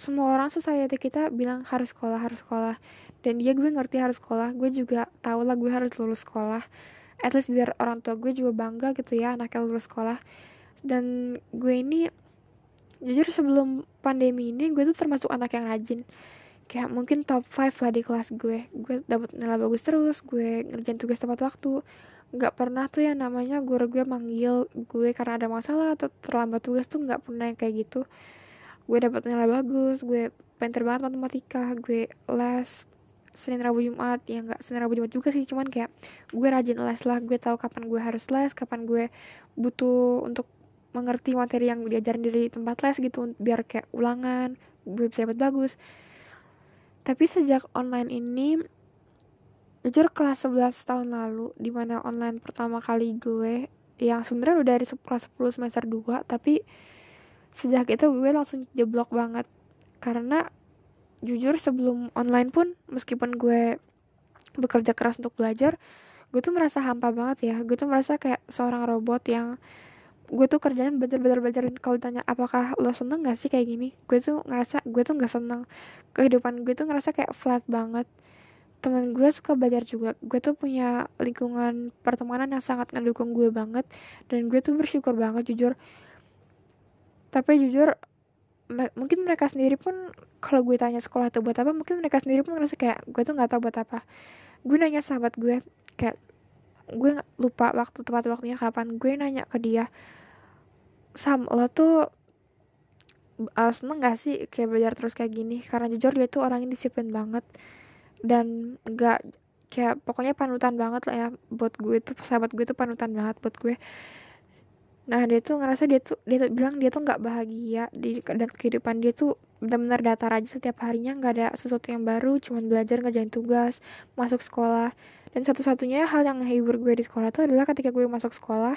semua 0.00 0.32
orang 0.32 0.48
society 0.48 0.96
kita 0.96 1.28
bilang 1.28 1.66
harus 1.68 1.92
sekolah 1.92 2.20
harus 2.20 2.40
sekolah. 2.40 2.76
Dan 3.22 3.38
dia 3.38 3.54
gue 3.54 3.68
ngerti 3.68 4.02
harus 4.02 4.18
sekolah. 4.18 4.50
Gue 4.56 4.72
juga 4.72 5.06
tau 5.20 5.44
lah 5.46 5.54
gue 5.54 5.70
harus 5.70 5.92
lulus 6.00 6.24
sekolah. 6.26 6.64
At 7.22 7.36
least 7.38 7.52
biar 7.52 7.78
orang 7.78 8.02
tua 8.02 8.18
gue 8.18 8.34
juga 8.34 8.50
bangga 8.50 8.96
gitu 8.98 9.14
ya 9.14 9.38
anaknya 9.38 9.62
lulus 9.62 9.86
sekolah. 9.86 10.18
Dan 10.82 11.36
gue 11.54 11.74
ini 11.76 12.10
jujur 13.02 13.26
sebelum 13.30 13.82
pandemi 14.02 14.54
ini 14.54 14.70
gue 14.70 14.82
tuh 14.90 14.96
termasuk 14.96 15.30
anak 15.30 15.54
yang 15.54 15.68
rajin. 15.70 16.02
Kayak 16.66 16.88
mungkin 16.88 17.22
top 17.22 17.46
5 17.46 17.84
lah 17.84 17.92
di 17.94 18.02
kelas 18.02 18.28
gue. 18.34 18.66
Gue 18.74 19.04
dapat 19.06 19.30
nilai 19.36 19.58
bagus 19.60 19.82
terus 19.86 20.18
gue 20.24 20.66
ngerjain 20.66 20.98
tugas 20.98 21.22
tepat 21.22 21.46
waktu. 21.46 21.84
Nggak 22.32 22.52
pernah 22.56 22.88
tuh 22.88 23.04
yang 23.06 23.20
namanya 23.20 23.60
guru 23.60 23.86
gue 23.92 24.02
manggil 24.08 24.66
gue 24.72 25.12
karena 25.12 25.36
ada 25.36 25.46
masalah 25.52 25.94
atau 25.94 26.08
terlambat 26.24 26.64
tugas 26.64 26.88
tuh 26.88 27.04
nggak 27.04 27.28
pernah 27.28 27.52
yang 27.52 27.58
kayak 27.60 27.86
gitu 27.86 28.08
gue 28.86 28.98
dapat 28.98 29.22
nilai 29.26 29.48
bagus 29.48 30.02
gue 30.02 30.34
pinter 30.58 30.82
banget 30.86 31.10
matematika 31.10 31.74
gue 31.78 32.06
les 32.10 32.70
Senin 33.32 33.64
Rabu 33.64 33.80
Jumat. 33.80 34.20
Ya 34.28 34.44
nggak 34.44 34.60
Senin 34.60 34.84
Rabu 34.84 34.94
Jumat 34.96 35.12
juga 35.12 35.32
sih 35.32 35.44
cuman 35.48 35.66
kayak 35.66 35.88
gue 36.30 36.48
rajin 36.48 36.78
les 36.78 37.02
lah. 37.08 37.18
Gue 37.24 37.40
tahu 37.40 37.56
kapan 37.56 37.88
gue 37.88 38.00
harus 38.00 38.28
les 38.28 38.52
kapan 38.52 38.84
gue 38.84 39.08
butuh 39.56 40.22
untuk 40.24 40.46
mengerti 40.92 41.32
materi 41.32 41.72
yang 41.72 41.88
diajarin 41.88 42.20
dari 42.20 42.52
tempat 42.52 42.84
les 42.84 42.96
gitu 43.00 43.32
biar 43.40 43.64
kayak 43.64 43.88
ulangan 43.96 44.60
gue 44.84 45.08
bisa 45.08 45.24
dapat 45.24 45.38
bagus. 45.40 45.80
Tapi 47.02 47.24
sejak 47.26 47.66
online 47.74 48.12
ini 48.12 48.60
jujur 49.82 50.14
kelas 50.14 50.46
11 50.46 50.86
tahun 50.86 51.08
lalu 51.10 51.50
di 51.58 51.74
mana 51.74 51.98
online 52.06 52.38
pertama 52.38 52.78
kali 52.78 53.18
gue 53.18 53.66
yang 53.98 54.22
sebenarnya 54.22 54.62
udah 54.62 54.74
dari 54.78 54.86
kelas 54.86 55.26
10 55.34 55.58
semester 55.58 55.82
2 55.82 56.22
tapi 56.26 56.62
sejak 57.52 57.88
itu 57.92 58.08
gue 58.08 58.30
langsung 58.32 58.68
jeblok 58.76 59.12
banget. 59.12 59.46
Karena 60.02 60.48
jujur 61.22 61.54
sebelum 61.56 62.10
online 62.18 62.50
pun 62.50 62.74
meskipun 62.90 63.38
gue 63.38 63.78
bekerja 64.58 64.92
keras 64.92 65.22
untuk 65.22 65.32
belajar 65.38 65.78
gue 66.32 66.40
tuh 66.40 66.50
merasa 66.56 66.80
hampa 66.80 67.12
banget 67.12 67.52
ya. 67.52 67.56
Gue 67.60 67.76
tuh 67.76 67.86
merasa 67.86 68.16
kayak 68.16 68.40
seorang 68.48 68.88
robot 68.88 69.22
yang 69.28 69.60
gue 70.32 70.48
tuh 70.48 70.56
kerjanya 70.64 70.96
belajar 70.96 71.20
belajar 71.20 71.38
belajar 71.44 71.62
kalau 71.76 72.00
ditanya 72.00 72.24
apakah 72.24 72.72
lo 72.80 72.88
seneng 72.96 73.20
gak 73.20 73.36
sih 73.36 73.52
kayak 73.52 73.68
gini? 73.68 73.92
Gue 74.08 74.18
tuh 74.18 74.40
ngerasa 74.48 74.80
gue 74.88 75.02
tuh 75.04 75.14
nggak 75.20 75.28
seneng. 75.28 75.68
Kehidupan 76.16 76.64
gue 76.64 76.72
tuh 76.72 76.88
ngerasa 76.88 77.12
kayak 77.12 77.36
flat 77.36 77.60
banget. 77.68 78.08
Teman 78.80 79.12
gue 79.12 79.28
suka 79.28 79.52
belajar 79.52 79.84
juga. 79.84 80.16
Gue 80.24 80.40
tuh 80.40 80.56
punya 80.56 81.04
lingkungan 81.20 81.92
pertemanan 82.00 82.48
yang 82.48 82.64
sangat 82.64 82.96
ngedukung 82.96 83.36
gue 83.36 83.52
banget. 83.52 83.84
Dan 84.32 84.48
gue 84.48 84.58
tuh 84.64 84.72
bersyukur 84.72 85.12
banget 85.12 85.52
jujur 85.52 85.76
tapi 87.32 87.56
jujur 87.56 87.96
mungkin 88.96 89.24
mereka 89.24 89.48
sendiri 89.48 89.80
pun 89.80 90.12
kalau 90.40 90.64
gue 90.64 90.76
tanya 90.76 91.00
sekolah 91.00 91.28
itu 91.28 91.40
buat 91.44 91.56
apa 91.56 91.72
mungkin 91.72 92.00
mereka 92.00 92.20
sendiri 92.20 92.44
pun 92.44 92.56
ngerasa 92.56 92.76
kayak 92.76 93.04
gue 93.08 93.22
tuh 93.24 93.34
nggak 93.36 93.50
tahu 93.52 93.60
buat 93.68 93.76
apa. 93.80 94.04
Gue 94.62 94.76
nanya 94.76 95.00
sahabat 95.00 95.36
gue 95.40 95.64
kayak 95.96 96.16
gue 96.92 97.12
lupa 97.40 97.72
waktu 97.72 98.04
tepat 98.04 98.28
waktunya 98.28 98.56
kapan. 98.60 98.96
Gue 99.00 99.16
nanya 99.16 99.48
ke 99.48 99.58
dia 99.60 99.88
Sam 101.12 101.44
lo 101.48 101.68
tuh 101.68 102.08
uh, 103.52 103.72
seneng 103.72 104.00
gak 104.00 104.16
sih 104.16 104.48
kayak 104.48 104.68
belajar 104.72 104.92
terus 104.96 105.12
kayak 105.12 105.32
gini? 105.32 105.60
Karena 105.60 105.92
jujur 105.92 106.12
dia 106.16 106.28
tuh 106.28 106.44
orangnya 106.44 106.72
disiplin 106.72 107.12
banget 107.12 107.44
dan 108.24 108.76
gak 108.88 109.20
kayak 109.72 110.00
pokoknya 110.04 110.36
panutan 110.36 110.76
banget 110.76 111.02
lah 111.08 111.16
ya 111.16 111.28
buat 111.48 111.72
gue 111.80 111.96
tuh 112.04 112.12
sahabat 112.20 112.52
gue 112.52 112.64
tuh 112.68 112.76
panutan 112.76 113.08
banget 113.12 113.40
buat 113.40 113.56
gue 113.56 113.74
nah 115.02 115.26
dia 115.26 115.42
tuh 115.42 115.58
ngerasa 115.58 115.90
dia 115.90 115.98
tuh 115.98 116.14
dia 116.22 116.38
tuh 116.46 116.50
bilang 116.54 116.78
dia 116.78 116.90
tuh 116.94 117.02
nggak 117.02 117.20
bahagia. 117.22 117.90
Di 117.90 118.22
kehidupan 118.24 119.02
dia 119.02 119.12
tuh 119.14 119.38
benar-benar 119.62 120.00
datar 120.02 120.30
aja 120.34 120.46
setiap 120.46 120.82
harinya. 120.86 121.12
Nggak 121.18 121.32
ada 121.38 121.46
sesuatu 121.58 121.90
yang 121.90 122.06
baru 122.06 122.38
cuman 122.38 122.70
belajar 122.70 123.02
ngerjain 123.02 123.30
tugas 123.30 123.82
masuk 124.14 124.40
sekolah. 124.42 124.94
Dan 125.32 125.42
satu-satunya 125.48 126.04
hal 126.06 126.28
yang 126.28 126.38
menghibur 126.38 126.76
gue 126.76 126.92
di 127.00 127.04
sekolah 127.08 127.32
tuh 127.32 127.48
adalah 127.48 127.64
ketika 127.64 127.88
gue 127.88 128.04
masuk 128.04 128.36
sekolah 128.36 128.76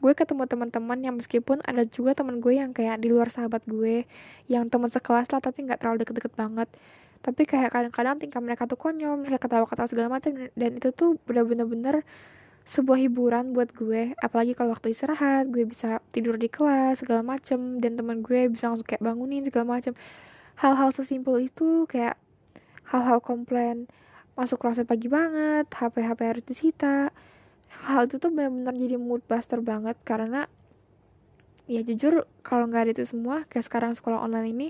gue 0.00 0.12
ketemu 0.16 0.48
teman-teman 0.48 0.98
yang 1.04 1.14
meskipun 1.20 1.60
ada 1.60 1.84
juga 1.84 2.16
teman 2.16 2.40
gue 2.40 2.56
yang 2.56 2.72
kayak 2.72 3.04
di 3.04 3.12
luar 3.12 3.28
sahabat 3.28 3.60
gue 3.68 4.08
yang 4.48 4.64
teman 4.72 4.88
sekelas 4.88 5.28
lah 5.28 5.44
tapi 5.44 5.68
nggak 5.68 5.76
terlalu 5.76 6.02
deket-deket 6.04 6.32
banget. 6.40 6.68
Tapi 7.20 7.44
kayak 7.44 7.68
kadang-kadang 7.68 8.16
tingkah 8.16 8.40
mereka 8.40 8.64
tuh 8.64 8.80
konyol 8.80 9.20
mereka 9.20 9.44
ketawa-ketawa 9.44 9.88
segala 9.92 10.08
macam 10.08 10.32
dan 10.56 10.70
itu 10.72 10.88
tuh 10.96 11.20
bener-bener 11.28 12.00
sebuah 12.64 12.98
hiburan 13.00 13.56
buat 13.56 13.72
gue. 13.72 14.12
Apalagi 14.20 14.52
kalau 14.54 14.74
waktu 14.76 14.92
istirahat 14.92 15.48
gue 15.48 15.64
bisa 15.64 15.98
tidur 16.12 16.36
di 16.36 16.46
kelas 16.46 17.02
segala 17.02 17.24
macem. 17.24 17.80
Dan 17.80 17.96
teman 17.96 18.20
gue 18.20 18.50
bisa 18.52 18.70
langsung 18.70 18.86
kayak 18.86 19.02
bangunin 19.02 19.44
segala 19.44 19.78
macem. 19.78 19.96
Hal-hal 20.60 20.92
sesimpel 20.92 21.48
itu 21.48 21.88
kayak 21.88 22.20
hal-hal 22.90 23.22
komplain 23.22 23.86
masuk 24.34 24.60
kelas 24.60 24.82
pagi 24.88 25.08
banget 25.08 25.68
HP 25.72 26.00
HP 26.04 26.20
harus 26.24 26.44
disita. 26.44 26.96
Hal 27.86 28.08
itu 28.10 28.20
tuh 28.20 28.28
benar-benar 28.32 28.76
jadi 28.76 28.96
mood 29.00 29.24
buster 29.24 29.64
banget. 29.64 29.96
Karena 30.04 30.44
ya 31.70 31.80
jujur 31.86 32.28
kalau 32.42 32.66
nggak 32.68 32.82
ada 32.88 32.92
itu 32.98 33.04
semua 33.06 33.46
kayak 33.46 33.64
sekarang 33.66 33.92
sekolah 33.94 34.20
online 34.26 34.48
ini 34.50 34.68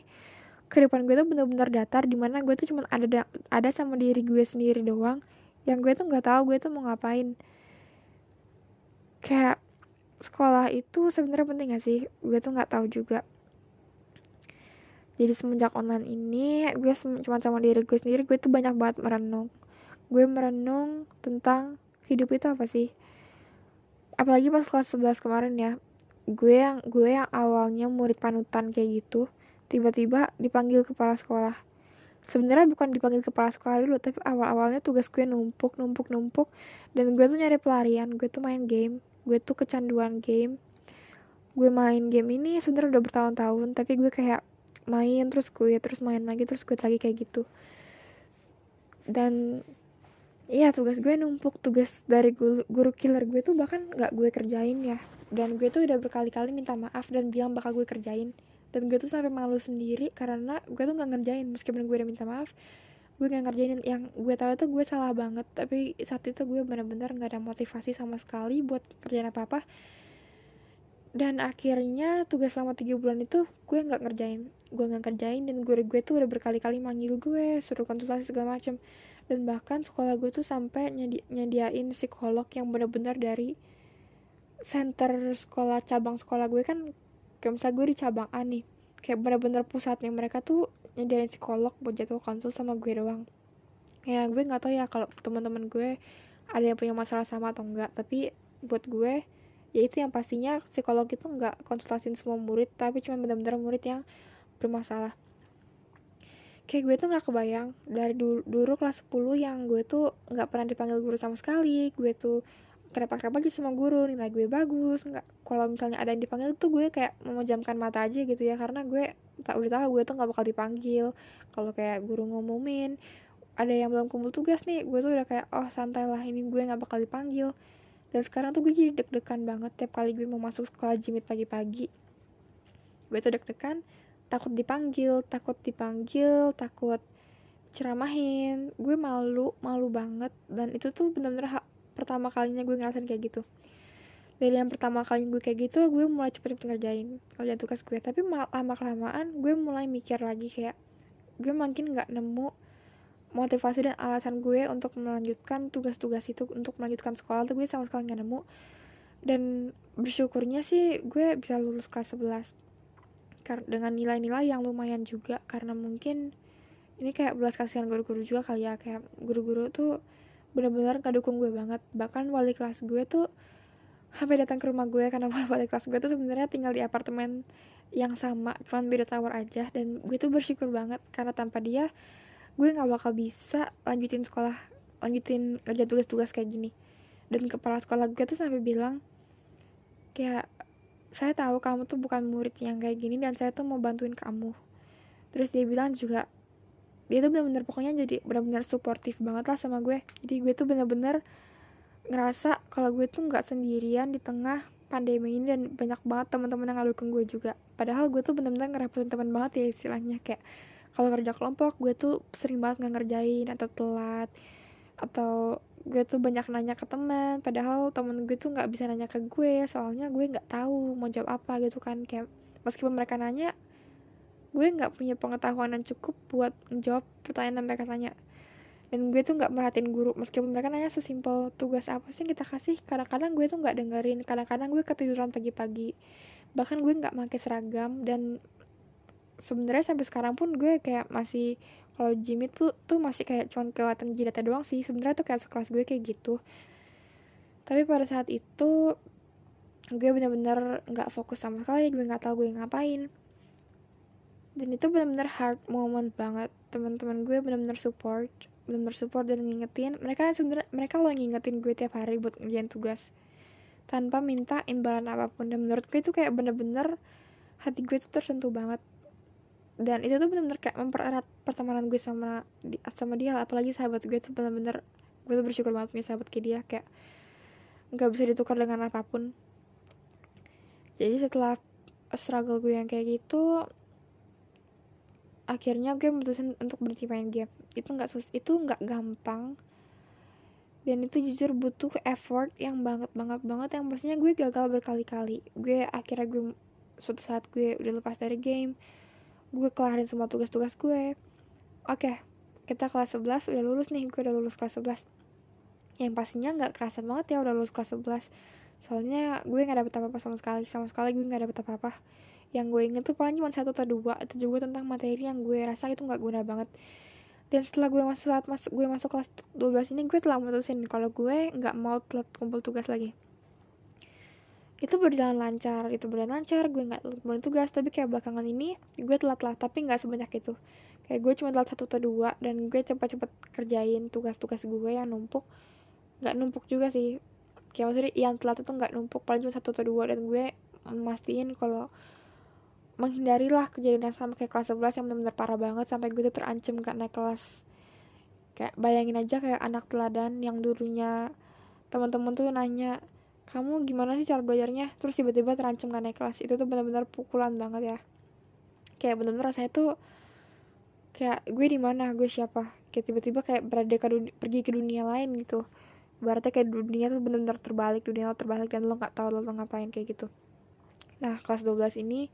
kehidupan 0.70 1.04
gue 1.04 1.18
tuh 1.18 1.26
bener-bener 1.26 1.68
datar. 1.68 2.06
Di 2.06 2.14
mana 2.14 2.40
gue 2.40 2.54
tuh 2.54 2.70
cuma 2.70 2.86
ada 2.88 3.26
ada 3.50 3.68
sama 3.74 3.98
diri 3.98 4.22
gue 4.22 4.46
sendiri 4.46 4.80
doang. 4.86 5.20
Yang 5.66 5.78
gue 5.84 5.92
tuh 6.00 6.04
nggak 6.08 6.24
tahu 6.24 6.40
gue 6.54 6.56
tuh 6.62 6.70
mau 6.72 6.86
ngapain 6.86 7.34
kayak 9.20 9.60
sekolah 10.20 10.68
itu 10.68 11.08
sebenarnya 11.08 11.46
penting 11.48 11.68
gak 11.72 11.84
sih? 11.84 11.98
Gue 12.20 12.38
tuh 12.44 12.52
nggak 12.52 12.76
tahu 12.76 12.84
juga. 12.92 13.24
Jadi 15.20 15.32
semenjak 15.36 15.76
online 15.76 16.08
ini 16.08 16.64
gue 16.76 16.92
cuma 16.96 17.36
sama 17.44 17.60
diri 17.60 17.84
gue 17.84 17.98
sendiri 18.00 18.24
gue 18.24 18.36
tuh 18.40 18.48
banyak 18.48 18.72
banget 18.76 19.04
merenung. 19.04 19.52
Gue 20.08 20.24
merenung 20.24 21.04
tentang 21.20 21.76
hidup 22.08 22.32
itu 22.32 22.48
apa 22.48 22.64
sih? 22.64 22.88
Apalagi 24.16 24.48
pas 24.48 24.64
kelas 24.64 24.96
11 24.96 25.20
kemarin 25.20 25.54
ya 25.56 25.72
gue 26.28 26.56
yang 26.56 26.78
gue 26.86 27.10
yang 27.10 27.28
awalnya 27.32 27.90
murid 27.90 28.20
panutan 28.20 28.70
kayak 28.70 29.02
gitu 29.02 29.26
tiba-tiba 29.68 30.32
dipanggil 30.40 30.88
kepala 30.88 31.20
sekolah. 31.20 31.56
Sebenarnya 32.24 32.68
bukan 32.68 32.92
dipanggil 32.92 33.20
kepala 33.20 33.52
sekolah 33.52 33.84
dulu 33.84 33.96
tapi 34.00 34.20
awal-awalnya 34.24 34.80
tugas 34.80 35.08
gue 35.12 35.24
numpuk 35.28 35.76
numpuk 35.76 36.08
numpuk 36.08 36.48
dan 36.96 37.12
gue 37.12 37.24
tuh 37.28 37.36
nyari 37.36 37.56
pelarian 37.60 38.08
gue 38.16 38.28
tuh 38.28 38.40
main 38.40 38.64
game 38.64 39.04
gue 39.24 39.38
tuh 39.40 39.56
kecanduan 39.56 40.20
game. 40.22 40.56
Gue 41.54 41.68
main 41.68 42.08
game 42.08 42.28
ini 42.36 42.62
sebenarnya 42.62 42.98
udah 42.98 43.02
bertahun-tahun 43.02 43.68
tapi 43.74 43.98
gue 43.98 44.10
kayak 44.12 44.40
main 44.88 45.24
terus 45.28 45.52
gue 45.52 45.76
terus 45.78 46.00
main 46.00 46.22
lagi 46.24 46.46
terus 46.46 46.62
gue 46.64 46.76
lagi 46.78 46.98
kayak 46.98 47.16
gitu. 47.26 47.42
Dan 49.04 49.64
iya 50.46 50.70
tugas 50.70 51.02
gue 51.02 51.14
numpuk. 51.18 51.58
Tugas 51.60 52.06
dari 52.06 52.32
guru, 52.32 52.62
guru 52.70 52.90
killer 52.94 53.26
gue 53.26 53.40
tuh 53.42 53.58
bahkan 53.58 53.86
nggak 53.90 54.12
gue 54.14 54.28
kerjain 54.30 54.78
ya. 54.82 54.98
Dan 55.30 55.58
gue 55.58 55.70
tuh 55.70 55.86
udah 55.86 55.98
berkali-kali 56.02 56.50
minta 56.50 56.74
maaf 56.74 57.06
dan 57.10 57.30
bilang 57.30 57.54
bakal 57.54 57.74
gue 57.74 57.86
kerjain. 57.86 58.34
Dan 58.70 58.86
gue 58.86 58.98
tuh 59.02 59.10
sampai 59.10 59.30
malu 59.30 59.58
sendiri 59.58 60.14
karena 60.14 60.62
gue 60.66 60.82
tuh 60.82 60.94
nggak 60.94 61.10
ngerjain. 61.18 61.46
Meskipun 61.50 61.86
gue 61.86 61.96
udah 61.98 62.08
minta 62.08 62.24
maaf 62.26 62.50
gue 63.20 63.28
nggak 63.28 63.44
ngerjain 63.44 63.80
yang 63.84 64.02
gue 64.16 64.34
tahu 64.40 64.56
tuh 64.56 64.68
gue 64.72 64.84
salah 64.88 65.12
banget 65.12 65.44
tapi 65.52 65.92
saat 66.00 66.24
itu 66.24 66.48
gue 66.48 66.64
benar-benar 66.64 67.12
nggak 67.12 67.36
ada 67.36 67.40
motivasi 67.44 67.92
sama 67.92 68.16
sekali 68.16 68.64
buat 68.64 68.80
kerjaan 69.04 69.28
apa 69.28 69.44
apa 69.44 69.60
dan 71.12 71.42
akhirnya 71.42 72.24
tugas 72.24 72.56
selama 72.56 72.72
tiga 72.72 72.96
bulan 72.96 73.20
itu 73.20 73.44
gue 73.68 73.78
nggak 73.82 74.00
ngerjain 74.00 74.48
gue 74.70 74.84
nggak 74.86 75.02
ngerjain 75.02 75.42
dan 75.50 75.56
gue 75.66 75.82
gue 75.82 76.00
tuh 76.00 76.22
udah 76.22 76.28
berkali-kali 76.30 76.78
manggil 76.78 77.18
gue 77.18 77.58
suruh 77.58 77.82
konsultasi 77.82 78.30
segala 78.30 78.56
macem. 78.56 78.78
Dan 79.30 79.46
bahkan 79.46 79.86
sekolah 79.86 80.18
gue 80.18 80.30
tuh 80.34 80.42
sampai 80.42 80.90
nyedi 80.90 81.22
nyediain 81.30 81.86
psikolog 81.94 82.46
yang 82.50 82.66
benar-benar 82.70 83.14
dari 83.14 83.54
center 84.62 85.34
sekolah 85.38 85.82
cabang 85.86 86.18
sekolah 86.18 86.50
gue 86.50 86.62
kan 86.66 86.90
kayak 87.38 87.58
misalnya 87.58 87.74
gue 87.78 87.86
di 87.86 87.96
cabang 87.96 88.28
A 88.34 88.42
nih 88.42 88.62
kayak 89.00 89.18
bener-bener 89.22 89.62
pusatnya 89.62 90.10
mereka 90.10 90.42
tuh 90.42 90.68
nyediain 90.98 91.30
psikolog 91.30 91.74
buat 91.78 91.94
jadwal 91.94 92.22
konsul 92.22 92.50
sama 92.54 92.74
gue 92.78 92.96
doang. 92.96 93.26
Ya 94.08 94.24
gue 94.26 94.42
nggak 94.42 94.62
tahu 94.64 94.72
ya 94.74 94.88
kalau 94.88 95.06
teman-teman 95.20 95.68
gue 95.68 96.00
ada 96.50 96.64
yang 96.64 96.78
punya 96.78 96.94
masalah 96.96 97.28
sama 97.28 97.54
atau 97.54 97.62
enggak 97.62 97.94
tapi 97.94 98.34
buat 98.64 98.82
gue 98.88 99.22
ya 99.70 99.82
itu 99.86 100.02
yang 100.02 100.10
pastinya 100.10 100.58
psikolog 100.66 101.06
itu 101.06 101.22
nggak 101.22 101.62
konsultasin 101.62 102.18
semua 102.18 102.34
murid 102.34 102.66
tapi 102.74 102.98
cuma 102.98 103.20
benar-benar 103.22 103.54
murid 103.60 103.82
yang 103.86 104.00
bermasalah. 104.58 105.14
Kayak 106.66 106.82
gue 106.86 106.94
tuh 107.02 107.06
nggak 107.10 107.24
kebayang 107.26 107.68
dari 107.82 108.14
dulu, 108.14 108.46
dulu 108.46 108.78
kelas 108.78 109.02
10 109.10 109.42
yang 109.42 109.66
gue 109.66 109.82
tuh 109.82 110.14
nggak 110.30 110.48
pernah 110.54 110.66
dipanggil 110.70 111.02
guru 111.02 111.18
sama 111.18 111.34
sekali. 111.34 111.90
Gue 111.98 112.14
tuh 112.14 112.46
kenapa-kenapa 112.90 113.38
aja 113.38 113.50
sama 113.54 113.70
guru 113.70 114.10
nilai 114.10 114.34
gue 114.34 114.50
bagus 114.50 115.06
nggak 115.06 115.22
kalau 115.46 115.70
misalnya 115.70 116.02
ada 116.02 116.10
yang 116.10 116.22
dipanggil 116.22 116.58
tuh 116.58 116.74
gue 116.74 116.90
kayak 116.90 117.14
memejamkan 117.22 117.78
mata 117.78 118.02
aja 118.02 118.26
gitu 118.26 118.42
ya 118.42 118.58
karena 118.58 118.82
gue 118.82 119.14
tak 119.42 119.56
udah 119.56 119.70
tahu 119.70 119.88
gue 119.98 120.02
tuh 120.04 120.14
nggak 120.16 120.28
bakal 120.30 120.44
dipanggil. 120.44 121.06
Kalau 121.50 121.70
kayak 121.74 122.04
guru 122.04 122.28
ngumumin 122.28 123.00
ada 123.58 123.74
yang 123.74 123.92
belum 123.92 124.08
kumpul 124.08 124.32
tugas 124.32 124.64
nih 124.64 124.86
gue 124.86 124.98
tuh 125.04 125.12
udah 125.12 125.26
kayak 125.28 125.46
oh 125.52 125.68
santai 125.68 126.08
lah 126.08 126.20
ini 126.22 126.46
gue 126.46 126.60
nggak 126.60 126.80
bakal 126.80 127.00
dipanggil. 127.00 127.52
Dan 128.10 128.22
sekarang 128.26 128.50
tuh 128.50 128.66
gue 128.66 128.74
jadi 128.74 128.90
deg-degan 129.02 129.46
banget 129.46 129.70
tiap 129.78 129.94
kali 129.94 130.14
gue 130.14 130.26
mau 130.26 130.42
masuk 130.42 130.66
sekolah 130.66 130.98
jimit 130.98 131.22
pagi-pagi. 131.26 131.86
Gue 133.10 133.18
tuh 133.22 133.34
deg-degan 133.34 133.82
takut 134.30 134.54
dipanggil 134.54 135.26
takut 135.26 135.58
dipanggil 135.62 136.54
takut 136.54 136.98
ceramahin. 137.70 138.74
Gue 138.78 138.98
malu 138.98 139.54
malu 139.62 139.86
banget. 139.90 140.34
Dan 140.50 140.74
itu 140.74 140.90
tuh 140.90 141.14
bener-bener 141.14 141.59
pertama 142.00 142.32
kalinya 142.32 142.64
gue 142.64 142.76
ngerasain 142.80 143.04
kayak 143.04 143.22
gitu. 143.28 143.42
Dari 144.40 144.56
yang 144.56 144.72
pertama 144.72 145.04
kali 145.04 145.28
gue 145.28 145.36
kayak 145.36 145.68
gitu 145.68 145.92
gue 145.92 146.08
mulai 146.08 146.32
cepet-cepet 146.32 146.64
ngerjain 146.64 147.20
kerjaan 147.36 147.60
tugas 147.60 147.84
gue. 147.84 148.00
Tapi 148.00 148.24
lama 148.24 148.74
kelamaan 148.74 149.36
gue 149.44 149.52
mulai 149.52 149.84
mikir 149.84 150.24
lagi 150.24 150.48
kayak 150.48 150.74
gue 151.36 151.52
makin 151.52 151.92
nggak 151.92 152.08
nemu 152.08 152.48
motivasi 153.30 153.86
dan 153.86 153.94
alasan 154.00 154.42
gue 154.42 154.66
untuk 154.66 154.96
melanjutkan 154.98 155.70
tugas-tugas 155.70 156.26
itu 156.26 156.48
untuk 156.50 156.74
melanjutkan 156.80 157.14
sekolah 157.14 157.46
tuh 157.46 157.54
gue 157.54 157.68
sama 157.68 157.84
sekali 157.86 158.08
nggak 158.08 158.20
nemu. 158.24 158.40
Dan 159.20 159.70
bersyukurnya 160.00 160.64
sih 160.64 161.04
gue 161.04 161.36
bisa 161.36 161.60
lulus 161.60 161.84
kelas 161.86 162.16
11 162.16 162.56
dengan 163.68 163.92
nilai-nilai 163.92 164.48
yang 164.48 164.64
lumayan 164.64 165.04
juga 165.04 165.42
karena 165.50 165.76
mungkin 165.76 166.32
ini 167.00 167.10
kayak 167.16 167.36
belas 167.36 167.56
kasihan 167.56 167.88
guru-guru 167.88 168.24
juga 168.24 168.40
kali 168.52 168.64
ya. 168.64 168.80
Kayak 168.80 169.04
guru-guru 169.20 169.68
tuh 169.68 170.00
benar-benar 170.52 170.98
gak 170.98 171.14
dukung 171.14 171.38
gue 171.38 171.50
banget. 171.52 171.80
Bahkan 171.94 172.30
wali 172.30 172.52
kelas 172.56 172.82
gue 172.82 173.02
tuh 173.06 173.30
sampai 174.10 174.42
datang 174.42 174.58
ke 174.58 174.66
rumah 174.66 174.90
gue 174.90 175.06
karena 175.08 175.30
wali 175.52 175.66
kelas 175.70 175.86
gue 175.86 175.98
tuh 176.02 176.10
sebenarnya 176.10 176.50
tinggal 176.50 176.74
di 176.74 176.82
apartemen 176.82 177.46
yang 177.90 178.14
sama 178.14 178.54
cuma 178.66 178.82
beda 178.86 179.06
tower 179.06 179.32
aja. 179.34 179.70
Dan 179.70 180.02
gue 180.02 180.16
tuh 180.18 180.30
bersyukur 180.30 180.70
banget 180.70 180.98
karena 181.14 181.30
tanpa 181.30 181.62
dia 181.62 181.90
gue 182.58 182.68
nggak 182.68 182.90
bakal 182.90 183.14
bisa 183.14 183.72
lanjutin 183.86 184.26
sekolah 184.26 184.58
lanjutin 185.00 185.62
kerja 185.62 185.84
tugas-tugas 185.86 186.34
kayak 186.34 186.50
gini. 186.50 186.70
Dan 187.30 187.46
kepala 187.46 187.78
sekolah 187.78 188.10
gue 188.10 188.24
tuh 188.26 188.36
sampai 188.36 188.58
bilang 188.58 188.98
kayak 190.12 190.50
saya 191.10 191.34
tahu 191.34 191.58
kamu 191.58 191.90
tuh 191.90 191.98
bukan 191.98 192.22
murid 192.22 192.54
yang 192.62 192.78
kayak 192.78 193.02
gini 193.02 193.18
dan 193.18 193.34
saya 193.34 193.50
tuh 193.50 193.66
mau 193.66 193.78
bantuin 193.82 194.14
kamu. 194.14 194.54
Terus 195.30 195.50
dia 195.50 195.66
bilang 195.66 195.94
juga 195.94 196.26
dia 197.10 197.18
tuh 197.18 197.34
bener-bener 197.34 197.66
pokoknya 197.66 198.06
jadi 198.06 198.22
bener-bener 198.22 198.62
suportif 198.62 199.18
banget 199.18 199.50
lah 199.50 199.58
sama 199.58 199.82
gue. 199.82 199.98
Jadi 200.22 200.34
gue 200.38 200.52
tuh 200.54 200.64
bener-bener 200.70 201.26
ngerasa 202.06 202.62
kalau 202.70 202.94
gue 202.94 203.10
tuh 203.10 203.26
nggak 203.26 203.42
sendirian 203.42 204.14
di 204.14 204.22
tengah 204.22 204.62
pandemi 204.86 205.38
ini 205.38 205.50
dan 205.50 205.60
banyak 205.74 205.98
banget 206.06 206.26
teman-teman 206.30 206.70
yang 206.70 206.78
ngadukung 206.78 207.10
gue 207.10 207.26
juga. 207.26 207.58
Padahal 207.74 208.06
gue 208.14 208.22
tuh 208.22 208.38
bener-bener 208.38 208.70
ngerepotin 208.70 209.10
teman 209.10 209.34
banget 209.34 209.50
ya 209.58 209.64
istilahnya 209.74 210.22
kayak 210.22 210.38
kalau 210.94 211.10
kerja 211.14 211.34
kelompok 211.34 211.78
gue 211.82 211.92
tuh 211.98 212.22
sering 212.30 212.62
banget 212.62 212.82
nggak 212.86 212.92
ngerjain 212.98 213.46
atau 213.50 213.66
telat 213.70 214.30
atau 214.98 215.32
gue 215.86 216.02
tuh 216.04 216.20
banyak 216.20 216.44
nanya 216.52 216.74
ke 216.76 216.84
teman 216.84 217.40
padahal 217.40 217.88
temen 217.88 218.28
gue 218.28 218.36
tuh 218.36 218.52
nggak 218.52 218.68
bisa 218.68 218.84
nanya 218.84 219.08
ke 219.08 219.16
gue 219.16 219.64
soalnya 219.64 220.12
gue 220.12 220.24
nggak 220.28 220.46
tahu 220.50 220.92
mau 220.92 221.08
jawab 221.08 221.40
apa 221.40 221.56
gitu 221.64 221.80
kan 221.80 222.04
kayak 222.04 222.28
meskipun 222.68 222.92
mereka 222.92 223.16
nanya 223.16 223.56
gue 224.50 224.66
nggak 224.66 224.98
punya 224.98 225.14
pengetahuan 225.14 225.74
yang 225.74 225.84
cukup 225.86 226.14
buat 226.30 226.52
menjawab 226.68 227.06
pertanyaan 227.22 227.62
yang 227.62 227.66
mereka 227.66 227.84
tanya 227.86 228.12
dan 228.90 229.14
gue 229.14 229.22
tuh 229.22 229.38
nggak 229.38 229.54
merhatiin 229.54 229.94
guru 229.94 230.18
meskipun 230.18 230.50
mereka 230.50 230.66
nanya 230.66 230.90
sesimpel 230.90 231.54
tugas 231.54 231.86
apa 231.86 232.10
sih 232.10 232.26
yang 232.26 232.34
kita 232.34 232.42
kasih 232.42 232.76
kadang-kadang 232.82 233.38
gue 233.38 233.46
tuh 233.46 233.62
nggak 233.62 233.78
dengerin 233.78 234.26
kadang-kadang 234.26 234.68
gue 234.74 234.82
ketiduran 234.82 235.30
pagi-pagi. 235.30 235.94
Bahkan 236.58 236.82
gue 236.82 236.92
nggak 236.98 237.14
pakai 237.14 237.38
seragam 237.38 238.02
dan 238.02 238.42
sebenarnya 239.38 239.94
sampai 239.94 240.04
sekarang 240.10 240.34
pun 240.34 240.50
gue 240.58 240.82
kayak 240.82 241.06
masih 241.06 241.54
kalau 241.94 242.18
Jimmy 242.18 242.50
tuh 242.50 242.74
tuh 242.90 242.98
masih 242.98 243.22
kayak 243.22 243.54
cuman 243.54 243.70
kelihatan 243.70 244.18
jidatnya 244.18 244.42
doang 244.42 244.66
sih. 244.66 244.82
Sebenarnya 244.82 245.22
tuh 245.22 245.26
kayak 245.30 245.46
sekelas 245.46 245.70
gue 245.70 245.86
kayak 245.86 246.02
gitu. 246.10 246.42
Tapi 247.70 247.86
pada 247.86 248.10
saat 248.10 248.26
itu 248.26 248.98
gue 249.86 250.10
bener-bener 250.10 250.82
nggak 250.90 251.06
-bener 251.10 251.14
fokus 251.14 251.38
sama 251.38 251.62
sekali 251.62 251.94
gue 251.94 252.02
nggak 252.06 252.26
tahu 252.26 252.42
gue 252.46 252.58
ngapain 252.58 253.10
dan 254.60 254.68
itu 254.76 254.92
benar-benar 254.92 255.24
hard 255.40 255.58
moment 255.72 256.12
banget. 256.12 256.52
Teman-teman 256.68 257.24
gue 257.24 257.40
benar-benar 257.40 257.80
support 257.80 258.28
benar-benar 258.70 258.94
support 258.94 259.24
dan 259.26 259.42
ngingetin. 259.42 259.98
Mereka 259.98 260.36
sebenarnya 260.36 260.68
mereka 260.70 261.02
lo 261.02 261.10
ngingetin 261.10 261.58
gue 261.58 261.74
tiap 261.74 261.98
hari 261.98 262.22
buat 262.22 262.38
ngerjain 262.38 262.70
tugas. 262.70 263.10
Tanpa 263.90 264.22
minta 264.22 264.62
imbalan 264.70 265.10
apa 265.10 265.26
pun. 265.26 265.50
Dan 265.50 265.66
menurut 265.66 265.90
gue 265.90 265.98
itu 265.98 266.14
kayak 266.14 266.30
bener-bener 266.30 266.94
hati 267.66 267.82
gue 267.82 267.98
tuh 267.98 268.12
tersentuh 268.14 268.54
banget. 268.54 268.78
Dan 269.74 270.06
itu 270.06 270.22
tuh 270.22 270.30
bener-bener 270.30 270.62
kayak 270.62 270.78
mempererat 270.78 271.26
pertemanan 271.42 271.90
gue 271.90 271.98
sama 271.98 272.46
sama 272.94 273.18
dia 273.18 273.34
apalagi 273.40 273.74
sahabat 273.74 274.06
gue 274.06 274.22
tuh 274.22 274.30
bener-bener 274.30 274.86
gue 275.26 275.34
tuh 275.34 275.44
bersyukur 275.44 275.74
banget 275.74 275.90
punya 275.90 276.04
sahabat 276.06 276.30
kayak 276.30 276.44
dia. 276.46 276.58
Kayak 276.70 276.86
nggak 277.90 278.08
bisa 278.14 278.24
ditukar 278.30 278.54
dengan 278.54 278.86
apa 278.86 279.02
pun. 279.02 279.34
Jadi 281.02 281.16
setelah 281.16 281.58
struggle 282.14 282.62
gue 282.62 282.78
yang 282.78 282.86
kayak 282.86 283.18
gitu 283.18 283.66
akhirnya 285.50 285.98
gue 285.98 286.14
memutuskan 286.14 286.54
untuk 286.62 286.78
berhenti 286.78 287.10
main 287.10 287.26
game. 287.34 287.50
Itu 287.74 287.90
nggak 287.90 288.06
sus 288.06 288.30
itu 288.30 288.54
nggak 288.54 288.78
gampang. 288.86 289.58
Dan 290.86 291.02
itu 291.02 291.18
jujur 291.18 291.50
butuh 291.52 291.90
effort 292.06 292.54
yang 292.56 292.86
banget 292.86 293.10
banget 293.18 293.42
banget. 293.42 293.68
Yang 293.74 293.84
pastinya 293.90 294.16
gue 294.22 294.32
gagal 294.38 294.66
berkali-kali. 294.70 295.42
Gue 295.58 295.90
akhirnya 295.90 296.30
gue 296.30 296.54
suatu 297.02 297.18
saat 297.26 297.50
gue 297.50 297.74
udah 297.82 297.98
lepas 297.98 298.14
dari 298.14 298.38
game. 298.38 298.78
Gue 299.50 299.74
kelarin 299.74 300.06
semua 300.06 300.30
tugas-tugas 300.30 300.78
gue. 300.78 301.18
Oke 301.90 302.06
okay, 302.06 302.16
kita 302.70 302.86
kelas 302.86 303.18
11 303.18 303.50
udah 303.50 303.62
lulus 303.66 303.90
nih. 303.90 304.06
Gue 304.06 304.22
udah 304.22 304.30
lulus 304.30 304.54
kelas 304.54 304.78
11 304.78 305.02
yang 306.00 306.16
pastinya 306.16 306.56
nggak 306.56 306.80
kerasa 306.80 307.04
banget 307.04 307.36
ya 307.36 307.44
udah 307.44 307.52
lulus 307.52 307.68
kelas 307.76 307.92
11 307.92 308.32
soalnya 308.80 309.44
gue 309.44 309.60
nggak 309.60 309.84
dapet 309.84 309.92
apa-apa 309.98 310.16
sama 310.22 310.38
sekali. 310.38 310.64
Sama 310.64 310.86
sekali 310.86 311.12
gue 311.12 311.26
nggak 311.26 311.44
dapet 311.44 311.58
apa-apa 311.66 311.92
yang 312.50 312.74
gue 312.74 312.82
inget 312.82 313.06
tuh 313.06 313.14
paling 313.14 313.38
cuma 313.38 313.54
satu 313.54 313.70
atau 313.70 313.86
dua 313.86 314.18
itu 314.18 314.42
juga 314.42 314.66
tentang 314.66 314.82
materi 314.82 315.22
yang 315.22 315.46
gue 315.46 315.62
rasa 315.62 315.86
itu 315.86 316.02
nggak 316.02 316.18
guna 316.18 316.42
banget. 316.42 316.66
Dan 317.50 317.62
setelah 317.66 317.90
gue 317.90 318.02
masuk 318.02 318.26
saat 318.30 318.44
mas 318.46 318.62
gue 318.66 318.86
masuk 318.86 319.10
kelas 319.10 319.28
12 319.58 319.94
ini 319.94 320.06
gue 320.06 320.18
telah 320.22 320.38
memutusin 320.38 320.82
kalau 320.86 321.10
gue 321.10 321.50
nggak 321.50 321.74
mau 321.78 322.02
telat 322.02 322.26
kumpul 322.34 322.62
tugas 322.62 322.90
lagi. 322.90 323.14
Itu 324.82 324.98
berjalan 324.98 325.38
lancar 325.38 325.90
itu 325.94 326.06
berjalan 326.10 326.42
lancar 326.42 326.66
gue 326.70 326.82
nggak 326.90 327.02
kumpul 327.06 327.38
tugas. 327.38 327.70
Tapi 327.70 327.94
kayak 327.94 328.10
belakangan 328.10 328.42
ini 328.42 328.74
gue 328.98 329.16
telat 329.18 329.42
lah 329.46 329.54
tapi 329.54 329.86
nggak 329.86 329.98
sebanyak 330.02 330.30
itu. 330.42 330.54
Kayak 331.06 331.20
gue 331.26 331.32
cuma 331.42 331.50
telat 331.54 331.70
satu 331.70 331.86
atau 331.86 332.02
dua 332.02 332.38
dan 332.42 332.70
gue 332.70 332.80
cepat-cepat 332.82 333.30
kerjain 333.54 334.10
tugas-tugas 334.10 334.62
gue 334.66 334.90
yang 334.90 335.06
numpuk. 335.06 335.46
Nggak 336.22 336.34
numpuk 336.34 336.64
juga 336.66 336.90
sih. 336.90 337.22
Kayak 337.74 337.94
maksudnya 337.94 338.12
yang 338.14 338.34
telat 338.38 338.62
itu 338.62 338.70
nggak 338.70 338.90
numpuk 338.94 339.22
paling 339.22 339.46
cuma 339.46 339.54
satu 339.54 339.70
atau 339.74 339.86
dua 339.86 340.10
dan 340.10 340.22
gue 340.26 340.54
mastiin 340.86 341.54
kalau 341.58 341.90
menghindarilah 343.00 343.72
kejadian 343.72 344.12
yang 344.12 344.16
sama 344.16 344.36
kayak 344.36 344.52
kelas 344.52 344.76
11 344.76 345.00
yang 345.00 345.04
benar-benar 345.08 345.34
parah 345.34 345.56
banget 345.56 345.88
sampai 345.88 346.12
gue 346.12 346.28
tuh 346.28 346.34
terancam 346.36 346.84
gak 346.84 346.96
naik 347.00 347.12
kelas. 347.16 347.64
Kayak 348.52 348.76
bayangin 348.76 349.16
aja 349.16 349.40
kayak 349.40 349.60
anak 349.64 349.88
teladan 349.88 350.44
yang 350.44 350.60
dulunya 350.60 351.32
teman-teman 351.88 352.36
tuh 352.36 352.52
nanya 352.52 353.00
kamu 353.50 353.88
gimana 353.88 354.14
sih 354.20 354.28
cara 354.28 354.44
belajarnya? 354.44 354.94
Terus 355.00 355.16
tiba-tiba 355.16 355.56
terancam 355.56 355.88
gak 355.90 356.04
naik 356.04 356.16
kelas. 356.20 356.44
Itu 356.44 356.60
tuh 356.60 356.68
benar-benar 356.68 357.08
pukulan 357.08 357.56
banget 357.56 357.82
ya. 357.96 357.98
Kayak 359.00 359.16
bener-bener 359.24 359.48
rasanya 359.48 359.70
tuh 359.72 359.96
kayak 361.16 361.48
gue 361.48 361.66
di 361.66 361.80
mana? 361.80 362.12
Gue 362.12 362.28
siapa? 362.28 362.68
Kayak 362.92 363.04
tiba-tiba 363.08 363.40
kayak 363.40 363.64
berada 363.64 363.96
ke 363.96 364.06
dunia, 364.06 364.32
pergi 364.36 364.60
ke 364.60 364.70
dunia 364.76 365.02
lain 365.08 365.40
gitu. 365.40 365.64
Berarti 366.20 366.52
kayak 366.52 366.68
dunia 366.68 367.08
tuh 367.08 367.18
bener-bener 367.24 367.56
terbalik 367.56 368.04
dunia 368.04 368.28
lo 368.28 368.36
terbalik 368.36 368.68
dan 368.68 368.84
lo 368.84 368.94
nggak 369.00 369.16
tahu 369.16 369.32
lo, 369.32 369.40
lo 369.40 369.56
ngapain 369.56 369.88
kayak 369.88 370.14
gitu. 370.14 370.26
Nah 371.24 371.40
kelas 371.40 371.64
12 371.64 371.96
ini 372.04 372.28